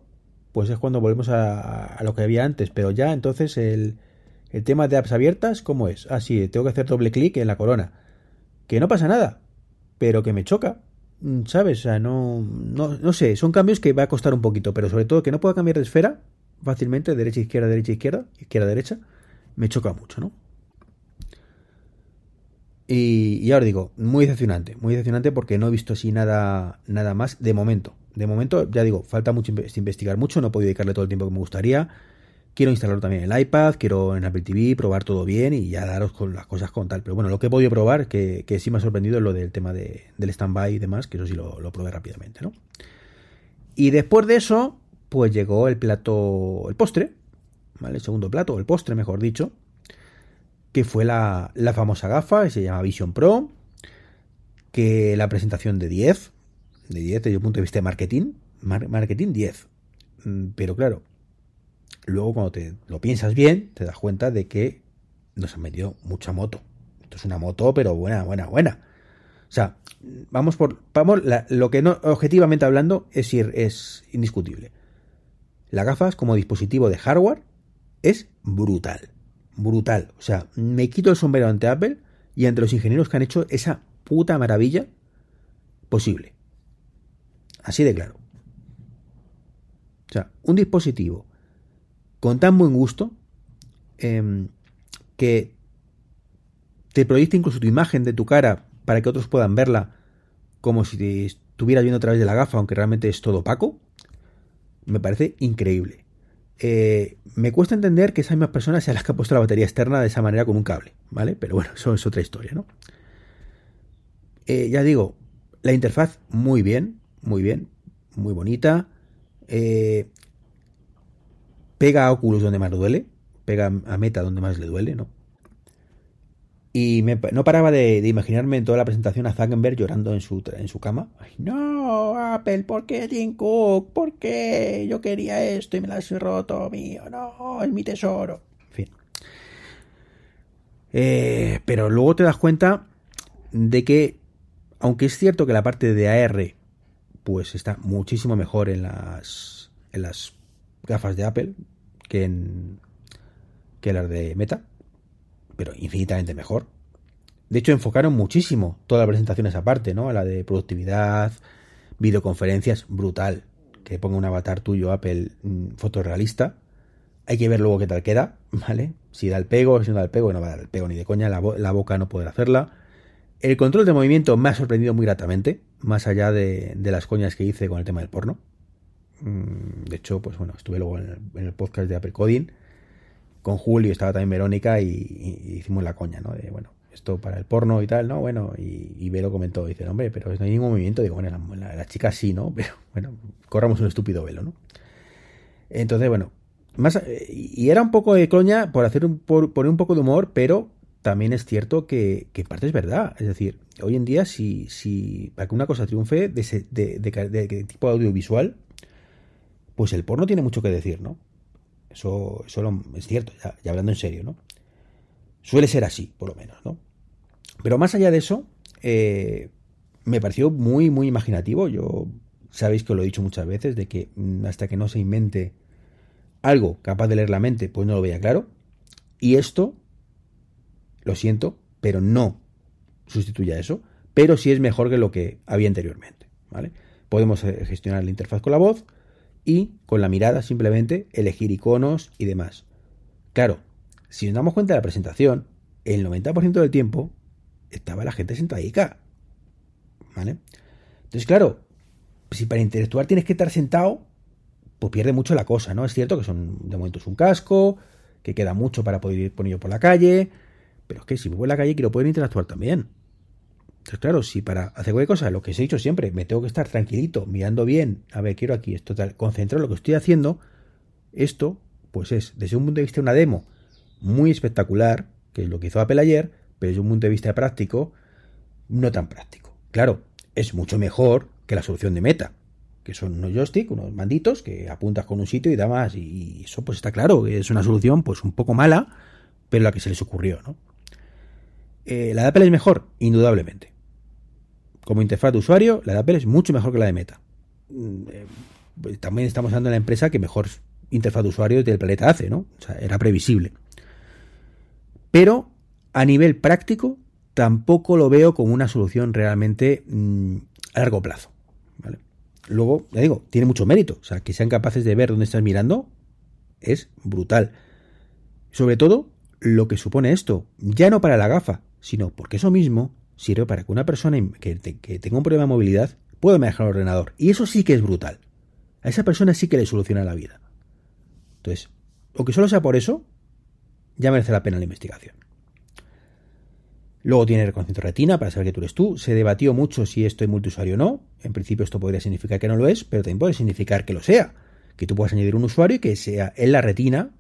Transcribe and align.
pues 0.52 0.70
es 0.70 0.78
cuando 0.78 1.02
volvemos 1.02 1.30
a 1.30 2.00
lo 2.04 2.16
que 2.16 2.24
había 2.24 2.46
antes, 2.46 2.70
pero 2.70 2.92
ya 2.92 3.14
entonces 3.14 3.58
el, 3.58 3.98
el 4.54 4.64
tema 4.64 4.88
de 4.88 4.98
apps 4.98 5.12
abiertas, 5.12 5.64
¿cómo 5.64 5.88
es? 5.88 6.08
Ah, 6.10 6.22
sí, 6.22 6.48
tengo 6.48 6.64
que 6.64 6.70
hacer 6.70 6.86
doble 6.86 7.12
clic 7.12 7.36
en 7.38 7.48
la 7.48 7.58
corona. 7.58 7.92
Que 8.68 8.80
no 8.80 8.88
pasa 8.88 9.08
nada, 9.08 9.42
pero 9.98 10.22
que 10.22 10.32
me 10.32 10.44
choca. 10.44 10.78
Mm, 11.22 11.46
¿Sabes? 11.48 11.80
O 11.80 11.82
sea, 11.82 12.00
no, 12.00 12.42
no, 12.42 13.14
sé, 13.14 13.36
son 13.36 13.52
cambios 13.52 13.80
que 13.80 13.94
va 13.94 14.04
a 14.04 14.08
costar 14.08 14.34
un 14.34 14.42
poquito, 14.42 14.72
pero 14.74 14.90
sobre 14.90 15.06
todo 15.06 15.24
que 15.24 15.32
no 15.32 15.40
pueda 15.40 15.56
cambiar 15.56 15.78
de 15.78 15.82
esfera 15.82 16.22
fácilmente, 16.64 17.16
derecha, 17.16 17.42
izquierda, 17.42 17.68
derecha, 17.68 17.92
izquierda, 17.94 18.26
izquierda, 18.40 18.68
derecha, 18.68 19.00
me 19.56 19.68
choca 19.70 19.92
mucho, 19.92 20.22
¿no? 20.22 20.32
Y, 22.88 23.40
y, 23.42 23.52
ahora 23.54 23.66
digo, 23.66 23.92
muy 23.98 24.26
decepcionante, 24.26 24.76
muy 24.80 24.94
decepcionante 24.94 25.32
porque 25.32 25.58
no 25.58 25.68
he 25.68 25.72
visto 25.72 25.94
así 25.94 26.12
nada, 26.12 26.80
nada 26.86 27.16
más 27.16 27.42
de 27.42 27.54
momento. 27.54 27.96
De 28.14 28.28
momento, 28.28 28.70
ya 28.70 28.84
digo, 28.84 29.02
falta 29.04 29.32
mucho 29.32 29.52
investigar 29.52 30.18
mucho, 30.18 30.42
no 30.42 30.52
podido 30.52 30.68
dedicarle 30.68 30.94
todo 30.94 31.04
el 31.04 31.10
tiempo 31.10 31.26
que 31.26 31.34
me 31.34 31.40
gustaría. 31.40 31.90
Quiero 32.54 32.72
instalarlo 32.72 33.02
también 33.02 33.24
el 33.24 33.40
iPad, 33.40 33.76
quiero 33.80 34.16
en 34.16 34.26
Apple 34.26 34.44
TV 34.44 34.76
probar 34.76 35.04
todo 35.04 35.26
bien 35.26 35.54
y 35.54 35.70
ya 35.70 35.88
daros 35.88 36.12
con 36.12 36.36
las 36.36 36.46
cosas 36.46 36.70
con 36.70 36.88
tal. 36.88 37.02
Pero 37.02 37.16
bueno, 37.16 37.30
lo 37.30 37.40
que 37.40 37.48
he 37.48 37.50
podido 37.50 37.72
probar, 37.72 38.08
que, 38.08 38.46
sí 38.60 38.70
me 38.70 38.78
ha 38.78 38.82
sorprendido, 38.82 39.18
es 39.18 39.24
lo 39.24 39.34
del 39.34 39.52
tema 39.52 39.74
de, 39.74 40.04
del 40.20 40.30
stand-by 40.30 40.76
y 40.76 40.80
demás, 40.80 41.08
que 41.08 41.18
eso 41.18 41.26
sí 41.26 41.34
lo, 41.34 41.72
probé 41.72 41.90
rápidamente, 41.90 42.42
¿no? 42.44 42.54
Y 43.76 43.90
después 43.90 44.28
de 44.28 44.36
eso, 44.36 44.80
pues 45.10 45.32
llegó 45.32 45.68
el 45.68 45.78
plato, 45.78 46.66
el 46.70 46.76
postre, 46.76 47.14
¿vale? 47.80 47.96
El 47.96 48.04
segundo 48.04 48.30
plato, 48.30 48.60
el 48.60 48.66
postre, 48.66 48.94
mejor 48.94 49.20
dicho, 49.20 49.52
que 50.72 50.84
fue 50.84 51.06
la, 51.06 51.50
la 51.56 51.74
famosa 51.74 52.08
gafa, 52.08 52.44
que 52.44 52.52
se 52.52 52.62
llama 52.62 52.84
Vision 52.84 53.14
Pro, 53.14 53.50
que 54.72 55.18
la 55.18 55.28
presentación 55.28 55.80
de 55.80 55.88
10, 55.90 56.32
de 56.90 57.00
10 57.00 57.24
desde 57.24 57.36
el 57.36 57.42
punto 57.42 57.58
de 57.58 57.62
vista 57.62 57.80
de 57.80 57.84
marketing, 57.84 58.34
marketing 58.62 59.34
10. 59.34 59.68
Mm, 60.26 60.48
pero 60.56 60.76
claro, 60.76 61.02
luego 62.06 62.34
cuando 62.34 62.52
te 62.52 62.76
lo 62.88 63.00
piensas 63.02 63.34
bien, 63.34 63.72
te 63.74 63.86
das 63.86 63.98
cuenta 63.98 64.32
de 64.32 64.48
que 64.48 64.82
nos 65.36 65.54
han 65.56 65.62
metido 65.62 65.96
mucha 66.04 66.32
moto. 66.32 66.62
Esto 67.02 67.18
es 67.18 67.26
una 67.26 67.38
moto, 67.38 67.74
pero 67.74 67.96
buena, 67.96 68.24
buena, 68.24 68.48
buena. 68.48 68.80
O 69.48 69.52
sea, 69.52 69.78
vamos 70.32 70.56
por. 70.56 70.80
Vamos, 70.94 71.22
lo 71.50 71.70
que 71.70 71.82
no, 71.82 72.00
objetivamente 72.04 72.66
hablando, 72.66 73.08
es, 73.12 73.34
ir, 73.34 73.52
es 73.56 74.04
indiscutible. 74.12 74.72
Las 75.70 75.86
gafas 75.86 76.16
como 76.16 76.36
dispositivo 76.36 76.90
de 76.90 76.98
hardware 76.98 77.44
es 78.02 78.28
brutal. 78.44 79.10
Brutal. 79.56 80.12
O 80.18 80.22
sea, 80.22 80.48
me 80.56 80.90
quito 80.90 81.10
el 81.10 81.16
sombrero 81.16 81.48
ante 81.48 81.68
Apple 81.68 82.00
y 82.36 82.46
ante 82.48 82.62
los 82.62 82.74
ingenieros 82.74 83.10
que 83.10 83.18
han 83.18 83.24
hecho 83.24 83.46
esa 83.50 83.82
puta 84.04 84.38
maravilla 84.38 84.88
posible. 85.90 86.34
Así 87.64 87.84
de 87.84 87.94
claro. 87.94 88.16
O 90.10 90.14
sea, 90.14 90.32
un 90.44 90.56
dispositivo 90.56 91.26
con 92.24 92.40
tan 92.40 92.58
buen 92.58 92.72
gusto 92.72 93.12
em, 93.98 94.48
que 95.18 95.52
te 96.94 97.06
proyecta 97.06 97.36
incluso 97.36 97.60
tu 97.60 97.68
imagen 97.68 98.06
de 98.06 98.14
tu 98.14 98.26
cara 98.26 98.64
para 98.86 99.02
que 99.02 99.10
otros 99.10 99.28
puedan 99.28 99.56
verla 99.56 99.98
como 100.62 100.86
si 100.86 101.26
estuvieras 101.26 101.84
viendo 101.84 101.98
a 101.98 102.00
través 102.00 102.22
de 102.22 102.26
la 102.26 102.34
gafa, 102.34 102.60
aunque 102.60 102.76
realmente 102.76 103.10
es 103.10 103.20
todo 103.20 103.40
opaco, 103.40 103.78
me 104.86 105.02
parece 105.02 105.36
increíble. 105.40 106.06
Eh, 106.60 107.18
me 107.36 107.52
cuesta 107.52 107.76
entender 107.76 108.14
que 108.14 108.22
esas 108.22 108.38
mismas 108.38 108.52
personas 108.52 108.86
sean 108.86 108.96
las 108.96 109.04
que 109.04 109.12
han 109.12 109.18
puesto 109.18 109.36
la 109.36 109.42
batería 109.42 109.66
externa 109.66 110.00
de 110.00 110.08
esa 110.08 110.22
manera 110.22 110.46
con 110.46 110.56
un 110.56 110.64
cable, 110.64 110.94
¿vale? 111.10 111.36
Pero 111.36 111.56
bueno, 111.56 111.72
eso 111.76 111.94
es 111.94 112.08
otra 112.08 112.22
historia, 112.22 112.54
¿no? 112.54 112.66
Eh, 114.46 114.70
ya 114.70 114.82
digo, 114.82 115.18
la 115.62 115.74
interfaz 115.74 116.20
muy 116.30 116.62
bien, 116.62 117.02
muy 117.22 117.44
bien, 117.44 117.68
muy 118.16 118.32
bonita. 118.32 118.88
Eh, 119.50 120.08
pega 121.84 122.08
a 122.08 122.14
Oculus 122.14 122.42
donde 122.42 122.60
más 122.60 122.72
duele, 122.72 123.08
pega 123.44 123.66
a 123.66 123.98
Meta 123.98 124.22
donde 124.22 124.40
más 124.40 124.58
le 124.58 124.68
duele, 124.68 124.96
¿no? 124.96 125.10
Y 126.72 127.04
no 127.34 127.44
paraba 127.44 127.72
de, 127.72 127.98
imaginarme 128.08 128.56
en 128.56 128.64
toda 128.64 128.78
la 128.78 128.86
presentación 128.86 129.28
a 129.28 129.34
Zuckerberg 129.34 129.76
llorando 129.76 130.14
en 130.14 130.22
su, 130.22 130.42
en 130.56 130.70
su 130.70 130.80
cama. 130.80 131.10
no, 131.38 132.16
Apple, 132.18 132.64
¿por 132.64 132.86
qué 132.86 133.10
Tim 133.10 133.36
Cook? 133.36 133.92
¿Por 133.92 134.14
qué? 134.14 134.88
Yo 134.90 135.02
quería 135.02 135.44
esto 135.44 135.76
y 135.76 135.82
me 135.82 135.90
lo 135.90 135.96
has 135.96 136.10
roto, 136.10 136.70
mío. 136.70 137.04
No, 137.12 137.62
es 137.62 137.70
mi 137.70 137.84
tesoro. 137.84 138.42
En 138.70 138.72
fin. 138.72 138.90
Eh, 140.94 141.60
pero 141.66 141.90
luego 141.90 142.16
te 142.16 142.24
das 142.24 142.38
cuenta 142.38 142.88
de 143.52 143.84
que, 143.84 144.22
aunque 144.80 145.08
es 145.08 145.18
cierto 145.18 145.46
que 145.46 145.52
la 145.52 145.64
parte 145.64 145.94
de 145.94 146.08
AR 146.08 146.56
pues 147.26 147.56
está 147.56 147.78
muchísimo 147.82 148.38
mejor 148.38 148.70
en 148.70 148.84
las, 148.84 149.70
en 149.92 150.04
las 150.04 150.34
gafas 150.86 151.18
de 151.18 151.26
Apple 151.26 151.56
que 152.08 152.24
en 152.24 152.80
que 153.82 153.94
las 153.94 154.10
de 154.10 154.36
Meta 154.36 154.64
pero 155.56 155.74
infinitamente 155.76 156.34
mejor. 156.34 156.66
De 157.50 157.60
hecho, 157.60 157.72
enfocaron 157.72 158.14
muchísimo 158.14 158.80
toda 158.88 159.02
la 159.02 159.08
presentación 159.08 159.48
esa 159.48 159.64
parte, 159.64 159.94
¿no? 159.94 160.10
A 160.10 160.14
la 160.14 160.24
de 160.24 160.44
productividad, 160.44 161.32
videoconferencias, 162.00 162.86
brutal. 162.88 163.44
Que 163.84 164.00
ponga 164.00 164.18
un 164.18 164.26
avatar 164.26 164.62
tuyo 164.62 164.92
Apple 164.92 165.30
mm, 165.44 165.76
fotorrealista. 165.78 166.56
Hay 167.26 167.38
que 167.38 167.48
ver 167.50 167.60
luego 167.60 167.80
qué 167.80 167.88
tal 167.88 168.04
queda, 168.04 168.38
¿vale? 168.52 168.94
Si 169.12 169.30
da 169.30 169.38
el 169.38 169.46
pego, 169.46 169.84
si 169.84 169.92
no 169.92 169.98
da 169.98 170.04
el 170.04 170.10
pego, 170.10 170.34
no 170.34 170.42
va 170.42 170.48
a 170.48 170.50
dar 170.52 170.60
el 170.60 170.68
pego 170.68 170.88
ni 170.88 170.96
de 170.96 171.06
coña, 171.06 171.30
la, 171.30 171.72
boca 171.72 171.98
no 171.98 172.10
poder 172.10 172.28
hacerla. 172.28 172.72
El 173.40 173.58
control 173.58 173.86
de 173.86 173.94
movimiento 173.94 174.36
me 174.38 174.50
ha 174.50 174.56
sorprendido 174.56 174.94
muy 174.94 175.06
gratamente, 175.06 175.62
más 175.82 176.08
allá 176.08 176.32
de, 176.32 176.76
las 176.78 177.08
coñas 177.08 177.36
que 177.36 177.44
hice 177.44 177.68
con 177.68 177.78
el 177.78 177.86
tema 177.86 178.00
del 178.00 178.10
porno. 178.10 178.38
Mm, 179.22 179.86
de 179.90 179.96
hecho, 179.96 180.22
pues 180.22 180.38
bueno, 180.38 180.54
estuve 180.58 180.80
luego 180.80 180.98
en 180.98 181.04
el, 181.10 181.40
en 181.40 181.46
el 181.46 181.54
podcast 181.54 181.88
de 181.88 181.96
Apple 181.96 182.12
Coding 182.12 182.48
con 183.44 183.58
Julio, 183.58 183.92
estaba 183.92 184.14
también 184.14 184.32
Verónica 184.32 184.82
y, 184.82 184.88
hicimos 185.60 185.84
la 185.84 185.94
coña, 185.94 186.22
¿no? 186.22 186.32
De, 186.32 186.50
bueno, 186.50 186.72
esto 186.92 187.18
para 187.18 187.38
el 187.38 187.46
porno 187.46 187.84
y 187.84 187.88
tal, 187.88 188.08
¿no? 188.08 188.22
Bueno, 188.22 188.54
y, 188.58 188.96
y 188.98 189.10
Velo 189.10 189.32
comentó, 189.32 189.66
dice, 189.66 189.88
hombre, 189.88 190.10
pero 190.10 190.34
no 190.34 190.46
hay 190.46 190.52
ningún 190.52 190.72
movimiento. 190.72 191.02
Digo, 191.02 191.16
bueno, 191.16 191.30
la, 191.56 191.76
la, 191.76 191.86
chica 191.86 192.12
sí, 192.12 192.34
¿no? 192.34 192.54
Pero 192.56 192.74
bueno, 192.94 193.12
corramos 193.50 193.80
un 193.82 193.88
estúpido 193.88 194.24
velo, 194.24 194.44
¿no? 194.44 194.54
Entonces, 195.70 196.08
bueno, 196.08 196.32
más, 196.78 197.02
y 197.30 197.70
era 197.70 197.82
un 197.82 197.92
poco 197.92 198.14
de 198.14 198.30
coña 198.30 198.72
por 198.72 198.86
hacer 198.86 199.06
un, 199.06 199.20
por 199.20 199.54
poner 199.54 199.70
un 199.70 199.78
poco 199.78 199.94
de 199.94 200.02
humor, 200.02 200.32
pero 200.34 200.70
también 201.02 201.34
es 201.34 201.46
cierto 201.46 201.86
que, 201.86 202.28
que 202.32 202.44
parte 202.44 202.68
es 202.68 202.74
verdad. 202.74 203.16
Es 203.20 203.28
decir, 203.28 203.60
hoy 203.82 203.96
en 203.96 204.06
día, 204.06 204.26
si, 204.26 204.70
si 204.70 205.32
para 205.36 205.48
que 205.48 205.56
una 205.56 205.68
cosa 205.68 205.86
triunfe 205.86 206.30
de, 206.30 206.42
ese, 206.42 206.66
de, 206.72 207.00
de, 207.00 207.12
de 207.30 207.64
tipo 207.66 207.90
audiovisual, 207.90 208.56
pues 209.76 209.94
el 209.94 210.04
porno 210.04 210.26
tiene 210.26 210.42
mucho 210.42 210.62
que 210.62 210.70
decir, 210.70 211.02
¿no? 211.02 211.18
Eso, 211.90 212.44
es 212.96 213.08
cierto, 213.08 213.34
ya, 213.64 213.70
hablando 213.70 213.92
en 213.92 213.98
serio, 213.98 214.24
¿no? 214.24 214.36
Suele 215.42 215.68
ser 215.68 215.84
así, 215.84 216.12
por 216.18 216.30
lo 216.30 216.36
menos, 216.36 216.58
¿no? 216.66 216.78
Pero 217.62 217.78
más 217.78 217.94
allá 217.96 218.10
de 218.12 218.18
eso, 218.18 218.46
eh, 218.82 219.50
me 220.06 220.20
pareció 220.20 220.50
muy, 220.50 220.90
muy 220.90 221.08
imaginativo. 221.08 221.68
Yo 221.68 222.08
sabéis 222.50 222.84
que 222.84 222.96
lo 222.96 223.02
he 223.02 223.06
dicho 223.06 223.22
muchas 223.22 223.46
veces, 223.46 223.76
de 223.76 223.88
que 223.88 224.10
hasta 224.46 224.68
que 224.68 224.78
no 224.78 224.88
se 224.88 225.00
invente 225.00 225.54
algo 226.42 226.80
capaz 226.82 227.08
de 227.08 227.16
leer 227.16 227.30
la 227.30 227.40
mente, 227.40 227.70
pues 227.70 227.88
no 227.88 227.96
lo 227.96 228.02
veía 228.02 228.20
claro. 228.20 228.48
Y 229.20 229.36
esto, 229.36 229.76
lo 231.04 231.16
siento, 231.16 231.58
pero 231.80 232.02
no 232.02 232.40
sustituye 233.08 233.54
a 233.54 233.60
eso, 233.60 233.82
pero 234.14 234.38
sí 234.38 234.52
es 234.52 234.60
mejor 234.60 234.90
que 234.90 234.98
lo 234.98 235.12
que 235.12 235.40
había 235.46 235.68
anteriormente, 235.68 236.28
¿vale? 236.50 236.72
Podemos 237.10 237.44
eh, 237.44 237.66
gestionar 237.66 238.04
la 238.04 238.10
interfaz 238.10 238.42
con 238.42 238.52
la 238.52 238.58
voz, 238.58 238.86
y 239.46 239.72
con 239.86 240.02
la 240.02 240.10
mirada 240.10 240.42
simplemente 240.42 241.08
elegir 241.12 241.52
iconos 241.52 242.12
y 242.18 242.26
demás. 242.26 242.66
Claro, 243.34 243.60
si 244.10 244.28
nos 244.28 244.36
damos 244.36 244.54
cuenta 244.54 244.74
de 244.74 244.78
la 244.78 244.84
presentación, 244.84 245.48
el 245.86 246.06
90% 246.06 246.52
del 246.52 246.72
tiempo 246.72 247.12
estaba 247.72 248.06
la 248.06 248.12
gente 248.12 248.36
sentadica. 248.36 248.98
¿Vale? 250.16 250.38
Entonces, 251.04 251.26
claro, 251.26 251.60
si 252.32 252.46
para 252.46 252.62
interactuar 252.62 253.06
tienes 253.06 253.26
que 253.26 253.34
estar 253.34 253.50
sentado, 253.50 254.06
pues 254.80 254.92
pierde 254.92 255.14
mucho 255.14 255.36
la 255.36 255.46
cosa, 255.46 255.74
¿no? 255.74 255.86
Es 255.86 255.94
cierto 255.94 256.18
que 256.18 256.24
son, 256.24 256.58
de 256.70 256.78
momento 256.78 257.00
es 257.00 257.08
un 257.08 257.16
casco, 257.16 257.78
que 258.22 258.34
queda 258.34 258.54
mucho 258.54 258.84
para 258.84 259.02
poder 259.02 259.20
ir 259.20 259.34
poniendo 259.34 259.60
por 259.60 259.70
la 259.70 259.80
calle, 259.80 260.30
pero 260.88 261.02
es 261.02 261.06
que 261.06 261.18
si 261.18 261.30
voy 261.30 261.46
a 261.46 261.50
la 261.50 261.58
calle 261.58 261.76
quiero 261.76 261.92
poder 261.92 262.08
interactuar 262.08 262.46
también. 262.46 262.88
Entonces, 263.84 264.00
claro, 264.00 264.24
si 264.24 264.42
para 264.42 264.68
hacer 264.68 264.94
cualquier 264.94 265.08
cosa, 265.08 265.30
lo 265.30 265.42
que 265.42 265.52
os 265.52 265.60
he 265.60 265.64
dicho 265.64 265.78
siempre, 265.78 266.10
me 266.12 266.24
tengo 266.24 266.42
que 266.42 266.48
estar 266.48 266.70
tranquilito, 266.70 267.26
mirando 267.26 267.66
bien, 267.66 268.04
a 268.14 268.22
ver, 268.22 268.38
quiero 268.38 268.54
aquí, 268.54 268.76
esto 268.76 268.96
tal, 268.96 269.18
concentrar 269.18 269.60
lo 269.60 269.68
que 269.68 269.76
estoy 269.76 269.96
haciendo, 269.96 270.40
esto, 271.12 271.60
pues 271.92 272.14
es, 272.14 272.34
desde 272.38 272.56
un 272.56 272.64
punto 272.64 272.80
de 272.80 272.84
vista 272.84 272.96
de 272.96 273.02
una 273.02 273.14
demo 273.14 273.46
muy 274.00 274.32
espectacular, 274.32 275.08
que 275.34 275.44
es 275.44 275.50
lo 275.50 275.60
que 275.60 275.68
hizo 275.68 275.82
Apple 275.82 276.00
ayer, 276.00 276.32
pero 276.60 276.70
desde 276.70 276.80
un 276.80 276.88
punto 276.88 277.08
de 277.08 277.12
vista 277.12 277.36
práctico, 277.36 277.92
no 278.70 278.90
tan 278.90 279.10
práctico. 279.10 279.54
Claro, 279.72 280.04
es 280.34 280.54
mucho 280.54 280.80
mejor 280.80 281.28
que 281.46 281.56
la 281.56 281.62
solución 281.62 281.94
de 281.94 282.00
Meta, 282.00 282.32
que 282.86 282.94
son 282.94 283.16
unos 283.16 283.34
joystick, 283.34 283.70
unos 283.70 283.92
manditos 283.92 284.44
que 284.44 284.70
apuntas 284.70 285.06
con 285.06 285.20
un 285.20 285.28
sitio 285.28 285.52
y 285.52 285.58
da 285.58 285.68
más, 285.68 285.94
y 285.96 286.44
eso 286.46 286.62
pues 286.64 286.78
está 286.78 286.94
claro, 286.94 287.28
es 287.28 287.52
una 287.52 287.64
solución 287.64 288.02
pues 288.04 288.24
un 288.24 288.32
poco 288.32 288.54
mala, 288.54 288.96
pero 289.50 289.66
la 289.66 289.74
que 289.74 289.82
se 289.82 289.90
les 289.90 290.02
ocurrió, 290.02 290.42
¿no? 290.48 290.56
Eh, 291.86 292.14
la 292.16 292.22
de 292.22 292.28
Apple 292.30 292.46
es 292.46 292.52
mejor, 292.52 292.88
indudablemente 293.00 293.73
como 294.86 295.02
interfaz 295.02 295.32
de 295.32 295.40
usuario, 295.40 295.82
la 295.86 295.94
de 295.94 296.00
Apple 296.00 296.18
es 296.18 296.26
mucho 296.26 296.54
mejor 296.54 296.72
que 296.72 296.80
la 296.80 296.86
de 296.86 296.94
Meta. 296.94 297.20
Mm, 297.70 298.04
eh, 298.12 298.98
también 299.00 299.28
estamos 299.28 299.52
hablando 299.52 299.70
de 299.70 299.74
la 299.74 299.78
empresa 299.78 300.10
que 300.10 300.20
mejor 300.20 300.48
interfaz 300.90 301.24
de 301.24 301.30
usuario 301.30 301.64
del 301.64 301.78
planeta 301.78 302.10
hace, 302.10 302.30
¿no? 302.30 302.46
O 302.60 302.62
sea, 302.62 302.76
era 302.76 302.98
previsible. 302.98 303.54
Pero 305.12 305.50
a 305.94 306.06
nivel 306.06 306.36
práctico, 306.36 306.98
tampoco 307.34 307.98
lo 307.98 308.10
veo 308.10 308.34
como 308.34 308.54
una 308.54 308.68
solución 308.68 309.14
realmente 309.14 309.84
mm, 309.88 310.38
a 310.74 310.80
largo 310.80 311.02
plazo. 311.02 311.32
¿vale? 311.78 312.00
Luego, 312.48 312.88
ya 312.92 313.02
digo, 313.02 313.24
tiene 313.30 313.46
mucho 313.46 313.66
mérito. 313.66 313.98
O 314.02 314.04
sea, 314.04 314.20
que 314.20 314.34
sean 314.34 314.50
capaces 314.50 314.84
de 314.84 314.96
ver 314.96 315.10
dónde 315.10 315.26
estás 315.26 315.42
mirando 315.42 315.88
es 316.62 316.90
brutal. 317.04 317.52
Sobre 318.52 318.78
todo, 318.78 319.10
lo 319.40 319.68
que 319.68 319.78
supone 319.78 320.12
esto, 320.12 320.46
ya 320.58 320.90
no 320.90 321.02
para 321.02 321.18
la 321.18 321.28
gafa, 321.28 321.62
sino 321.82 322.10
porque 322.10 322.38
eso 322.38 322.52
mismo 322.52 322.94
sirve 323.16 323.46
para 323.46 323.64
que 323.64 323.72
una 323.72 323.86
persona 323.86 324.18
que, 324.40 324.56
tenga 324.56 325.18
un 325.18 325.24
problema 325.24 325.44
de 325.44 325.48
movilidad 325.48 325.98
pueda 326.20 326.38
manejar 326.38 326.68
el 326.68 326.72
ordenador. 326.72 327.14
Y 327.18 327.30
eso 327.30 327.46
sí 327.46 327.64
que 327.64 327.74
es 327.74 327.82
brutal. 327.82 328.20
A 328.82 328.90
esa 328.90 329.04
persona 329.04 329.34
sí 329.34 329.48
que 329.48 329.58
le 329.58 329.66
soluciona 329.66 330.04
la 330.04 330.16
vida. 330.16 330.42
Entonces, 331.38 331.70
aunque 332.16 332.34
solo 332.34 332.48
sea 332.48 332.62
por 332.62 332.76
eso, 332.76 333.06
ya 333.98 334.12
merece 334.12 334.32
la 334.32 334.44
pena 334.44 334.58
la 334.58 334.64
investigación. 334.64 335.16
Luego 337.04 337.26
tiene 337.26 337.46
reconocimiento 337.46 337.82
retina 337.82 338.18
para 338.18 338.32
saber 338.32 338.48
que 338.48 338.54
tú 338.54 338.62
eres 338.62 338.74
tú. 338.74 338.98
Se 338.98 339.14
debatió 339.14 339.54
mucho 339.54 339.86
si 339.86 340.06
esto 340.06 340.24
es 340.24 340.30
multiusuario 340.30 340.76
o 340.76 340.78
no. 340.78 341.04
En 341.22 341.34
principio 341.34 341.66
esto 341.66 341.80
podría 341.80 342.00
significar 342.00 342.40
que 342.40 342.48
no 342.48 342.56
lo 342.56 342.68
es, 342.68 342.86
pero 342.86 343.04
también 343.04 343.20
puede 343.20 343.34
significar 343.34 343.84
que 343.84 343.94
lo 343.94 344.02
sea. 344.02 344.34
Que 344.78 344.88
tú 344.88 344.96
puedas 344.96 345.12
añadir 345.12 345.36
un 345.36 345.44
usuario 345.44 345.76
y 345.76 345.80
que 345.80 345.96
sea 345.98 346.34
en 346.38 346.54
la 346.54 346.62
retina 346.62 347.12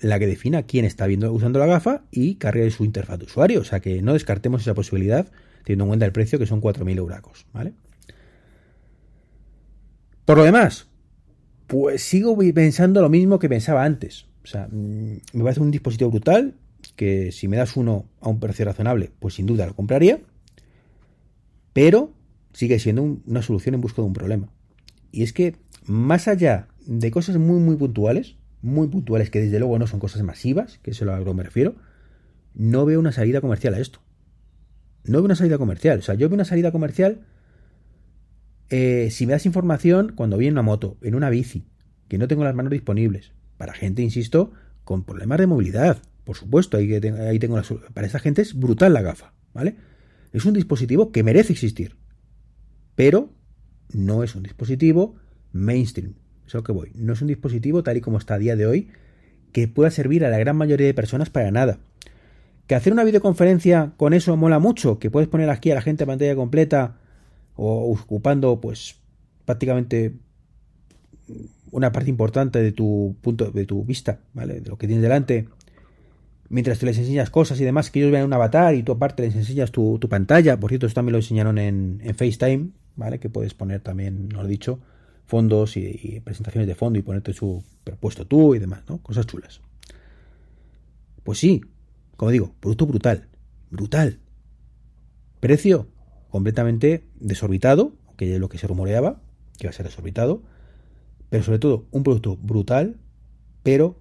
la 0.00 0.18
que 0.18 0.26
defina 0.26 0.64
quién 0.64 0.84
está 0.84 1.06
viendo, 1.06 1.32
usando 1.32 1.58
la 1.58 1.66
gafa 1.66 2.04
y 2.10 2.36
cargue 2.36 2.70
su 2.70 2.84
interfaz 2.84 3.18
de 3.18 3.26
usuario. 3.26 3.60
O 3.60 3.64
sea 3.64 3.80
que 3.80 4.02
no 4.02 4.12
descartemos 4.12 4.62
esa 4.62 4.74
posibilidad 4.74 5.30
teniendo 5.64 5.84
en 5.84 5.88
cuenta 5.88 6.06
el 6.06 6.12
precio 6.12 6.38
que 6.38 6.46
son 6.46 6.60
4.000 6.60 6.96
euracos, 6.96 7.46
¿vale? 7.52 7.72
Por 10.24 10.38
lo 10.38 10.44
demás, 10.44 10.88
pues 11.66 12.02
sigo 12.02 12.36
pensando 12.54 13.00
lo 13.00 13.08
mismo 13.08 13.38
que 13.38 13.48
pensaba 13.48 13.84
antes. 13.84 14.26
O 14.44 14.46
sea, 14.46 14.68
mm, 14.70 15.16
me 15.32 15.42
parece 15.42 15.60
un 15.60 15.70
dispositivo 15.70 16.10
brutal, 16.10 16.54
que 16.94 17.32
si 17.32 17.48
me 17.48 17.56
das 17.56 17.76
uno 17.76 18.06
a 18.20 18.28
un 18.28 18.38
precio 18.38 18.64
razonable, 18.64 19.10
pues 19.18 19.34
sin 19.34 19.46
duda 19.46 19.66
lo 19.66 19.74
compraría, 19.74 20.20
pero 21.72 22.12
sigue 22.52 22.78
siendo 22.78 23.02
una 23.02 23.42
solución 23.42 23.74
en 23.74 23.80
busca 23.80 24.02
de 24.02 24.08
un 24.08 24.14
problema. 24.14 24.48
Y 25.10 25.22
es 25.22 25.32
que, 25.32 25.56
más 25.84 26.28
allá 26.28 26.68
de 26.86 27.10
cosas 27.10 27.38
muy, 27.38 27.58
muy 27.58 27.76
puntuales, 27.76 28.36
muy 28.66 28.88
puntuales, 28.88 29.30
que 29.30 29.40
desde 29.40 29.58
luego 29.58 29.78
no 29.78 29.86
son 29.86 30.00
cosas 30.00 30.22
masivas, 30.22 30.78
que 30.82 30.90
es 30.90 31.00
a 31.00 31.04
lo 31.04 31.24
que 31.24 31.34
me 31.34 31.42
refiero, 31.42 31.76
no 32.54 32.84
veo 32.84 33.00
una 33.00 33.12
salida 33.12 33.40
comercial 33.40 33.74
a 33.74 33.78
esto. 33.78 34.00
No 35.04 35.18
veo 35.18 35.24
una 35.24 35.36
salida 35.36 35.58
comercial. 35.58 36.00
O 36.00 36.02
sea, 36.02 36.14
yo 36.14 36.28
veo 36.28 36.34
una 36.34 36.44
salida 36.44 36.72
comercial 36.72 37.24
eh, 38.68 39.08
si 39.10 39.26
me 39.26 39.32
das 39.32 39.46
información 39.46 40.12
cuando 40.14 40.36
viene 40.36 40.52
una 40.52 40.62
moto, 40.62 40.98
en 41.02 41.14
una 41.14 41.30
bici, 41.30 41.66
que 42.08 42.18
no 42.18 42.28
tengo 42.28 42.44
las 42.44 42.54
manos 42.54 42.72
disponibles. 42.72 43.32
Para 43.56 43.72
gente, 43.72 44.02
insisto, 44.02 44.52
con 44.84 45.04
problemas 45.04 45.38
de 45.38 45.46
movilidad. 45.46 46.02
Por 46.24 46.36
supuesto, 46.36 46.76
ahí, 46.76 46.92
ahí 46.92 47.38
tengo 47.38 47.56
la, 47.56 47.64
para 47.94 48.06
esa 48.06 48.18
gente 48.18 48.42
es 48.42 48.54
brutal 48.54 48.92
la 48.92 49.02
gafa, 49.02 49.32
¿vale? 49.54 49.76
Es 50.32 50.44
un 50.44 50.54
dispositivo 50.54 51.12
que 51.12 51.22
merece 51.22 51.52
existir. 51.52 51.96
Pero 52.96 53.32
no 53.92 54.24
es 54.24 54.34
un 54.34 54.42
dispositivo 54.42 55.14
mainstream. 55.52 56.14
Es 56.46 56.62
que 56.62 56.72
voy. 56.72 56.92
No 56.94 57.12
es 57.12 57.20
un 57.20 57.28
dispositivo 57.28 57.82
tal 57.82 57.96
y 57.96 58.00
como 58.00 58.18
está 58.18 58.34
a 58.34 58.38
día 58.38 58.56
de 58.56 58.66
hoy 58.66 58.88
que 59.52 59.68
pueda 59.68 59.90
servir 59.90 60.24
a 60.24 60.28
la 60.28 60.38
gran 60.38 60.56
mayoría 60.56 60.86
de 60.86 60.94
personas 60.94 61.30
para 61.30 61.50
nada. 61.50 61.78
Que 62.66 62.74
hacer 62.74 62.92
una 62.92 63.04
videoconferencia 63.04 63.92
con 63.96 64.12
eso 64.12 64.36
mola 64.36 64.58
mucho, 64.58 64.98
que 64.98 65.10
puedes 65.10 65.28
poner 65.28 65.50
aquí 65.50 65.70
a 65.70 65.74
la 65.74 65.82
gente 65.82 66.04
a 66.04 66.06
pantalla 66.06 66.34
completa 66.36 66.98
o 67.54 67.90
ocupando 67.90 68.60
pues 68.60 68.96
prácticamente 69.44 70.14
una 71.70 71.92
parte 71.92 72.10
importante 72.10 72.60
de 72.60 72.72
tu 72.72 73.16
punto 73.22 73.50
de 73.50 73.66
tu 73.66 73.84
vista, 73.84 74.20
¿vale? 74.34 74.60
De 74.60 74.68
lo 74.68 74.76
que 74.76 74.86
tienes 74.86 75.02
delante. 75.02 75.48
Mientras 76.48 76.78
tú 76.78 76.86
les 76.86 76.98
enseñas 76.98 77.30
cosas 77.30 77.60
y 77.60 77.64
demás, 77.64 77.90
que 77.90 78.00
ellos 78.00 78.12
vean 78.12 78.24
un 78.24 78.32
avatar 78.32 78.74
y 78.74 78.82
tú 78.82 78.92
aparte 78.92 79.22
les 79.22 79.34
enseñas 79.34 79.72
tu, 79.72 79.98
pantalla. 80.08 80.60
Por 80.60 80.70
cierto, 80.70 80.86
esto 80.86 80.96
también 80.96 81.12
lo 81.12 81.18
enseñaron 81.18 81.58
en, 81.58 82.00
en 82.04 82.14
FaceTime, 82.14 82.68
¿vale? 82.94 83.18
Que 83.18 83.30
puedes 83.30 83.54
poner 83.54 83.80
también, 83.80 84.28
no 84.28 84.42
lo 84.42 84.48
he 84.48 84.50
dicho, 84.50 84.80
fondos 85.26 85.76
y, 85.76 86.20
presentaciones 86.24 86.68
de 86.68 86.74
fondo 86.74 86.98
y 86.98 87.02
ponerte 87.02 87.32
su 87.32 87.62
propuesto 87.84 88.26
tú 88.26 88.54
y 88.54 88.58
demás, 88.58 88.82
¿no? 88.88 88.98
Cosas 88.98 89.26
chulas. 89.26 89.60
Pues 91.22 91.38
sí, 91.38 91.60
como 92.16 92.30
digo, 92.30 92.52
producto 92.60 92.86
brutal, 92.86 93.28
brutal. 93.70 94.20
Precio 95.40 95.88
completamente 96.30 97.04
desorbitado, 97.18 97.92
que 98.16 98.34
es 98.34 98.40
lo 98.40 98.48
que 98.48 98.58
se 98.58 98.66
rumoreaba, 98.66 99.20
que 99.58 99.66
iba 99.66 99.70
a 99.70 99.74
ser 99.74 99.86
desorbitado, 99.86 100.42
pero 101.28 101.42
sobre 101.42 101.58
todo 101.58 101.86
un 101.90 102.04
producto 102.04 102.36
brutal, 102.36 102.96
pero 103.62 103.98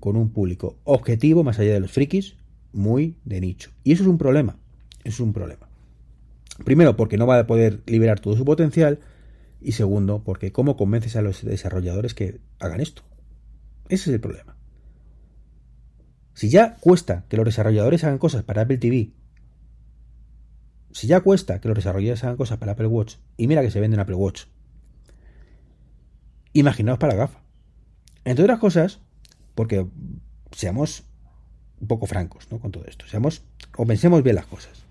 con 0.00 0.16
un 0.16 0.30
público 0.30 0.76
objetivo, 0.84 1.42
más 1.42 1.58
allá 1.58 1.72
de 1.72 1.80
los 1.80 1.90
frikis, 1.90 2.36
muy 2.72 3.16
de 3.24 3.40
nicho. 3.40 3.70
Y 3.84 3.92
eso 3.92 4.02
es 4.02 4.08
un 4.08 4.18
problema, 4.18 4.58
eso 5.04 5.14
es 5.14 5.20
un 5.20 5.32
problema. 5.32 5.68
Primero, 6.64 6.96
porque 6.96 7.16
no 7.16 7.26
va 7.26 7.38
a 7.38 7.46
poder 7.46 7.80
liberar 7.86 8.20
todo 8.20 8.36
su 8.36 8.44
potencial, 8.44 9.00
y 9.60 9.72
segundo, 9.72 10.22
porque 10.22 10.52
¿cómo 10.52 10.76
convences 10.76 11.16
a 11.16 11.22
los 11.22 11.44
desarrolladores 11.44 12.14
que 12.14 12.40
hagan 12.58 12.80
esto? 12.80 13.02
Ese 13.88 14.10
es 14.10 14.14
el 14.14 14.20
problema. 14.20 14.56
Si 16.34 16.48
ya 16.48 16.76
cuesta 16.76 17.24
que 17.28 17.36
los 17.36 17.46
desarrolladores 17.46 18.04
hagan 18.04 18.18
cosas 18.18 18.44
para 18.44 18.62
Apple 18.62 18.78
TV, 18.78 19.12
si 20.92 21.06
ya 21.06 21.20
cuesta 21.20 21.60
que 21.60 21.68
los 21.68 21.76
desarrolladores 21.76 22.22
hagan 22.22 22.36
cosas 22.36 22.58
para 22.58 22.72
Apple 22.72 22.86
Watch, 22.86 23.16
y 23.36 23.48
mira 23.48 23.62
que 23.62 23.70
se 23.70 23.80
venden 23.80 24.00
Apple 24.00 24.14
Watch, 24.14 24.44
imaginaos 26.52 26.98
para 26.98 27.16
gafa. 27.16 27.40
Entre 28.24 28.44
otras 28.44 28.58
cosas, 28.58 29.00
porque 29.54 29.86
seamos 30.52 31.04
un 31.80 31.88
poco 31.88 32.06
francos 32.06 32.46
¿no? 32.50 32.60
con 32.60 32.70
todo 32.70 32.84
esto, 32.86 33.06
seamos 33.06 33.42
o 33.76 33.86
pensemos 33.86 34.22
bien 34.22 34.36
las 34.36 34.46
cosas. 34.46 34.84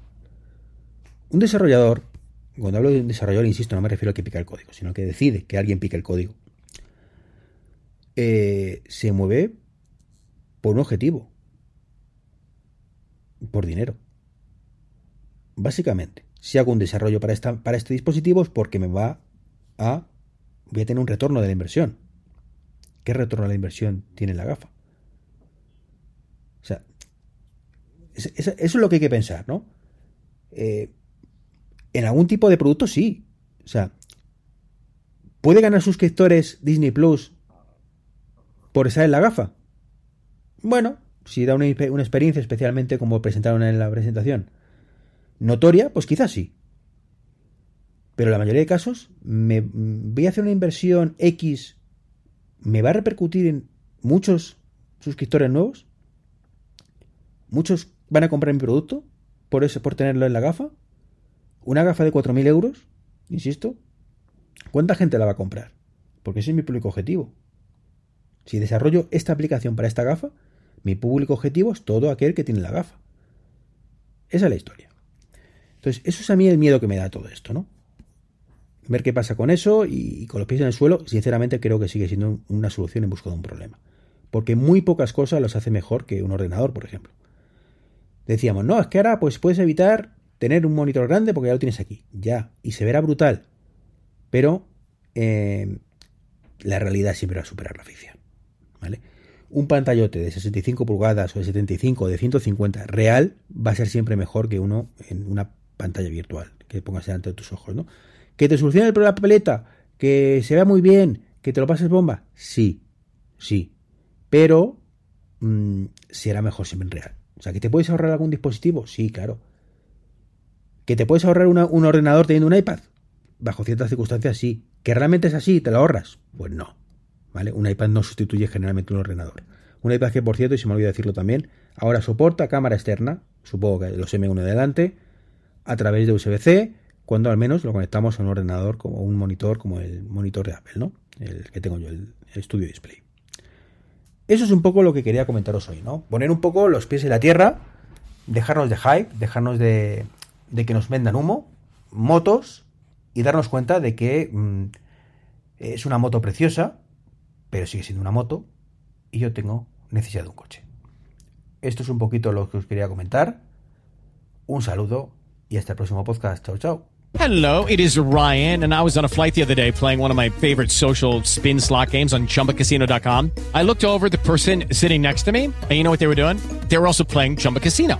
Un 1.29 1.39
desarrollador 1.39 2.03
cuando 2.59 2.77
hablo 2.77 2.89
de 2.89 3.01
un 3.01 3.07
desarrollador, 3.07 3.45
insisto, 3.45 3.75
no 3.75 3.81
me 3.81 3.89
refiero 3.89 4.09
al 4.09 4.13
que 4.13 4.23
pica 4.23 4.39
el 4.39 4.45
código, 4.45 4.73
sino 4.73 4.93
que 4.93 5.05
decide 5.05 5.45
que 5.45 5.57
alguien 5.57 5.79
pique 5.79 5.95
el 5.95 6.03
código. 6.03 6.33
Eh, 8.15 8.81
se 8.87 9.11
mueve 9.11 9.53
por 10.61 10.73
un 10.75 10.79
objetivo. 10.79 11.29
Por 13.51 13.65
dinero. 13.65 13.95
Básicamente, 15.55 16.25
si 16.39 16.57
hago 16.57 16.71
un 16.71 16.79
desarrollo 16.79 17.19
para, 17.19 17.33
esta, 17.33 17.61
para 17.61 17.77
este 17.77 17.93
dispositivo 17.93 18.41
es 18.41 18.49
porque 18.49 18.79
me 18.79 18.87
va 18.87 19.21
a... 19.77 20.07
Voy 20.71 20.81
a 20.81 20.85
tener 20.85 20.99
un 20.99 21.07
retorno 21.07 21.41
de 21.41 21.47
la 21.47 21.53
inversión. 21.53 21.97
¿Qué 23.03 23.13
retorno 23.13 23.43
de 23.43 23.49
la 23.49 23.55
inversión 23.55 24.03
tiene 24.15 24.33
la 24.33 24.45
gafa? 24.45 24.69
O 26.61 26.65
sea, 26.65 26.83
eso 28.15 28.53
es 28.57 28.75
lo 28.75 28.89
que 28.89 28.95
hay 28.95 28.99
que 28.99 29.09
pensar, 29.09 29.47
¿no? 29.47 29.65
Eh, 30.51 30.89
en 31.93 32.05
algún 32.05 32.27
tipo 32.27 32.49
de 32.49 32.57
producto 32.57 32.87
sí. 32.87 33.25
O 33.63 33.67
sea, 33.67 33.91
¿puede 35.41 35.61
ganar 35.61 35.81
suscriptores 35.81 36.59
Disney 36.61 36.91
Plus 36.91 37.33
por 38.71 38.87
estar 38.87 39.05
en 39.05 39.11
la 39.11 39.19
gafa? 39.19 39.53
Bueno, 40.61 40.97
si 41.25 41.45
da 41.45 41.55
una, 41.55 41.67
experiencia, 41.67 42.39
especialmente 42.39 42.97
como 42.97 43.21
presentaron 43.21 43.63
en 43.63 43.79
la 43.79 43.89
presentación, 43.91 44.49
notoria, 45.39 45.91
pues 45.93 46.05
quizás 46.05 46.31
sí. 46.31 46.53
Pero 48.15 48.29
en 48.29 48.31
la 48.33 48.39
mayoría 48.39 48.61
de 48.61 48.65
casos, 48.65 49.11
me 49.21 49.61
voy 49.61 50.25
a 50.25 50.29
hacer 50.29 50.43
una 50.43 50.51
inversión 50.51 51.15
X, 51.19 51.77
¿me 52.59 52.81
va 52.81 52.89
a 52.91 52.93
repercutir 52.93 53.45
en 53.45 53.69
muchos 54.01 54.57
suscriptores 54.99 55.51
nuevos? 55.51 55.85
¿Muchos 57.49 57.93
van 58.09 58.23
a 58.23 58.29
comprar 58.29 58.53
mi 58.53 58.59
producto 58.59 59.03
por, 59.49 59.63
eso, 59.63 59.81
por 59.81 59.95
tenerlo 59.95 60.25
en 60.25 60.33
la 60.33 60.39
gafa? 60.39 60.69
Una 61.67 61.83
gafa 61.83 62.05
de 62.05 62.13
4.000 62.13 62.47
euros, 62.47 62.87
insisto, 63.27 63.75
¿cuánta 64.71 64.95
gente 64.95 65.17
la 65.17 65.25
va 65.25 65.33
a 65.33 65.35
comprar? 65.35 65.73
Porque 66.23 66.39
ese 66.39 66.51
es 66.51 66.55
mi 66.55 66.61
público 66.61 66.87
objetivo. 66.87 67.33
Si 68.45 68.57
desarrollo 68.57 69.09
esta 69.11 69.33
aplicación 69.33 69.75
para 69.75 69.89
esta 69.89 70.05
gafa, 70.05 70.29
mi 70.83 70.95
público 70.95 71.33
objetivo 71.33 71.73
es 71.73 71.83
todo 71.83 72.09
aquel 72.09 72.33
que 72.35 72.45
tiene 72.45 72.61
la 72.61 72.71
gafa. 72.71 72.97
Esa 74.29 74.45
es 74.45 74.49
la 74.49 74.55
historia. 74.55 74.87
Entonces, 75.75 76.01
eso 76.05 76.21
es 76.21 76.29
a 76.29 76.37
mí 76.37 76.47
el 76.47 76.57
miedo 76.57 76.79
que 76.79 76.87
me 76.87 76.95
da 76.95 77.09
todo 77.09 77.27
esto, 77.27 77.53
¿no? 77.53 77.67
Ver 78.87 79.03
qué 79.03 79.11
pasa 79.11 79.35
con 79.35 79.49
eso 79.49 79.85
y, 79.85 80.25
con 80.27 80.39
los 80.39 80.47
pies 80.47 80.61
en 80.61 80.67
el 80.67 80.73
suelo, 80.73 81.05
sinceramente 81.05 81.59
creo 81.59 81.81
que 81.81 81.89
sigue 81.89 82.07
siendo 82.07 82.39
una 82.47 82.69
solución 82.69 83.03
en 83.03 83.09
busca 83.09 83.29
de 83.29 83.35
un 83.35 83.41
problema. 83.41 83.77
Porque 84.31 84.55
muy 84.55 84.79
pocas 84.79 85.11
cosas 85.11 85.41
los 85.41 85.57
hace 85.57 85.69
mejor 85.69 86.05
que 86.05 86.23
un 86.23 86.31
ordenador, 86.31 86.71
por 86.71 86.85
ejemplo. 86.85 87.11
Decíamos, 88.25 88.63
no, 88.63 88.79
es 88.79 88.87
que 88.87 88.99
ahora 88.99 89.19
pues 89.19 89.37
puedes 89.37 89.59
evitar 89.59 90.16
tener 90.39 90.65
un 90.65 90.73
monitor 90.73 91.07
grande 91.07 91.33
porque 91.33 91.47
ya 91.47 91.53
lo 91.53 91.59
tienes 91.59 91.79
aquí, 91.79 92.03
ya, 92.11 92.51
y 92.61 92.73
se 92.73 92.85
verá 92.85 93.01
brutal. 93.01 93.43
Pero 94.29 94.67
eh, 95.15 95.77
la 96.59 96.79
realidad 96.79 97.13
siempre 97.13 97.37
va 97.37 97.43
a 97.43 97.45
superar 97.45 97.77
la 97.77 97.83
ficción. 97.83 98.15
¿vale? 98.81 99.01
Un 99.49 99.67
pantallote 99.67 100.19
de 100.19 100.31
65 100.31 100.85
pulgadas 100.85 101.35
o 101.35 101.39
de 101.39 101.45
75 101.45 102.05
o 102.05 102.07
de 102.07 102.17
150 102.17 102.85
real 102.87 103.37
va 103.51 103.71
a 103.71 103.75
ser 103.75 103.87
siempre 103.87 104.15
mejor 104.15 104.49
que 104.49 104.59
uno 104.59 104.89
en 105.09 105.29
una 105.29 105.51
pantalla 105.77 106.09
virtual 106.09 106.51
que 106.67 106.81
pongas 106.81 107.05
delante 107.05 107.29
de 107.29 107.35
tus 107.35 107.51
ojos. 107.53 107.75
¿no? 107.75 107.87
¿Que 108.35 108.49
te 108.49 108.57
solucione 108.57 108.87
el 108.87 108.93
problema 108.93 109.11
de 109.11 109.13
la 109.13 109.15
papeleta? 109.15 109.65
¿Que 109.97 110.41
se 110.43 110.55
vea 110.55 110.65
muy 110.65 110.81
bien? 110.81 111.23
¿Que 111.41 111.53
te 111.53 111.61
lo 111.61 111.67
pases 111.67 111.89
bomba? 111.89 112.25
Sí, 112.35 112.83
sí. 113.37 113.73
Pero 114.29 114.77
mm, 115.39 115.85
será 116.09 116.41
mejor 116.41 116.67
siempre 116.67 116.87
en 116.87 116.91
real. 116.91 117.15
O 117.39 117.41
sea, 117.41 117.53
¿que 117.53 117.59
te 117.59 117.69
puedes 117.69 117.89
ahorrar 117.89 118.11
algún 118.11 118.29
dispositivo? 118.29 118.85
Sí, 118.87 119.09
claro. 119.09 119.39
¿Que 120.87 120.95
te 120.95 121.05
puedes 121.05 121.25
ahorrar 121.25 121.47
un 121.47 121.85
ordenador 121.85 122.27
teniendo 122.27 122.47
un 122.47 122.55
iPad? 122.55 122.79
Bajo 123.39 123.65
ciertas 123.65 123.89
circunstancias 123.89 124.37
sí. 124.37 124.63
¿Que 124.83 124.93
realmente 124.93 125.27
es 125.27 125.33
así? 125.33 125.59
¿Te 125.59 125.69
lo 125.69 125.79
ahorras? 125.79 126.17
Pues 126.37 126.53
no. 126.53 126.77
¿Vale? 127.33 127.51
Un 127.51 127.67
iPad 127.67 127.89
no 127.89 128.03
sustituye 128.03 128.47
generalmente 128.47 128.93
un 128.93 129.01
ordenador. 129.01 129.43
Un 129.81 129.91
iPad 129.91 130.13
que, 130.13 130.21
por 130.21 130.37
cierto, 130.37 130.55
y 130.55 130.57
se 130.57 130.65
me 130.65 130.75
olvidó 130.75 130.87
decirlo 130.87 131.11
también, 131.11 131.49
ahora 131.75 132.01
soporta 132.01 132.47
cámara 132.47 132.75
externa, 132.75 133.21
supongo 133.43 133.79
que 133.79 133.89
los 133.97 134.13
M1 134.13 134.33
de 134.35 134.43
delante, 134.43 134.97
a 135.65 135.75
través 135.75 136.07
de 136.07 136.13
USB-C, 136.13 136.73
cuando 137.03 137.31
al 137.31 137.37
menos 137.37 137.65
lo 137.65 137.73
conectamos 137.73 138.17
a 138.17 138.23
un 138.23 138.29
ordenador 138.29 138.77
como 138.77 139.01
un 139.01 139.13
monitor 139.17 139.57
como 139.57 139.81
el 139.81 140.03
monitor 140.03 140.47
de 140.47 140.53
Apple, 140.53 140.75
¿no? 140.77 140.93
El 141.19 141.51
que 141.51 141.59
tengo 141.59 141.79
yo, 141.79 141.89
el 141.89 142.13
Studio 142.41 142.65
Display. 142.65 143.03
Eso 144.29 144.45
es 144.45 144.51
un 144.51 144.61
poco 144.61 144.83
lo 144.83 144.93
que 144.93 145.03
quería 145.03 145.25
comentaros 145.25 145.67
hoy, 145.67 145.81
¿no? 145.81 146.05
Poner 146.09 146.31
un 146.31 146.39
poco 146.39 146.69
los 146.69 146.85
pies 146.85 147.03
en 147.03 147.09
la 147.09 147.19
tierra, 147.19 147.59
dejarnos 148.25 148.69
de 148.69 148.77
hype, 148.77 149.09
dejarnos 149.19 149.59
de, 149.59 150.05
de 150.49 150.65
que 150.65 150.73
nos 150.73 150.89
vendan 150.89 151.15
humo, 151.15 151.51
motos, 151.91 152.65
y 153.13 153.23
darnos 153.23 153.49
cuenta 153.49 153.79
de 153.79 153.95
que 153.95 154.29
mm, 154.31 154.65
es 155.59 155.85
una 155.85 155.97
moto 155.97 156.21
preciosa, 156.21 156.77
pero 157.49 157.65
sigue 157.65 157.83
siendo 157.83 158.01
una 158.01 158.11
moto, 158.11 158.45
y 159.11 159.19
yo 159.19 159.33
tengo 159.33 159.65
necesidad 159.89 160.23
de 160.23 160.29
un 160.29 160.35
coche. 160.35 160.63
Esto 161.61 161.83
es 161.83 161.89
un 161.89 161.97
poquito 161.97 162.31
lo 162.31 162.49
que 162.49 162.57
os 162.57 162.65
quería 162.65 162.87
comentar. 162.87 163.41
Un 164.45 164.61
saludo 164.61 165.11
y 165.49 165.57
hasta 165.57 165.73
el 165.73 165.77
próximo 165.77 166.03
podcast. 166.03 166.45
Chao, 166.45 166.57
chao. 166.57 166.85
Hello, 167.17 167.65
it 167.65 167.79
is 167.79 167.97
Ryan, 167.97 168.63
and 168.63 168.73
I 168.73 168.81
was 168.83 168.97
on 168.97 169.05
a 169.05 169.07
flight 169.07 169.33
the 169.33 169.41
other 169.41 169.55
day 169.55 169.71
playing 169.71 169.99
one 169.99 170.11
of 170.11 170.17
my 170.17 170.29
favorite 170.29 170.69
social 170.69 171.23
spin 171.23 171.59
slot 171.59 171.89
games 171.89 172.13
on 172.13 172.27
chumbacasino.com. 172.27 173.31
I 173.55 173.63
looked 173.63 173.83
over 173.83 174.09
the 174.09 174.19
person 174.19 174.65
sitting 174.71 175.01
next 175.01 175.23
to 175.23 175.31
me, 175.31 175.45
and 175.45 175.71
you 175.71 175.83
know 175.83 175.89
what 175.89 175.99
they 175.99 176.07
were 176.07 176.21
doing? 176.21 176.37
They 176.67 176.77
were 176.77 176.85
also 176.85 177.03
playing 177.03 177.37
Chumba 177.37 177.59
Casino. 177.59 177.99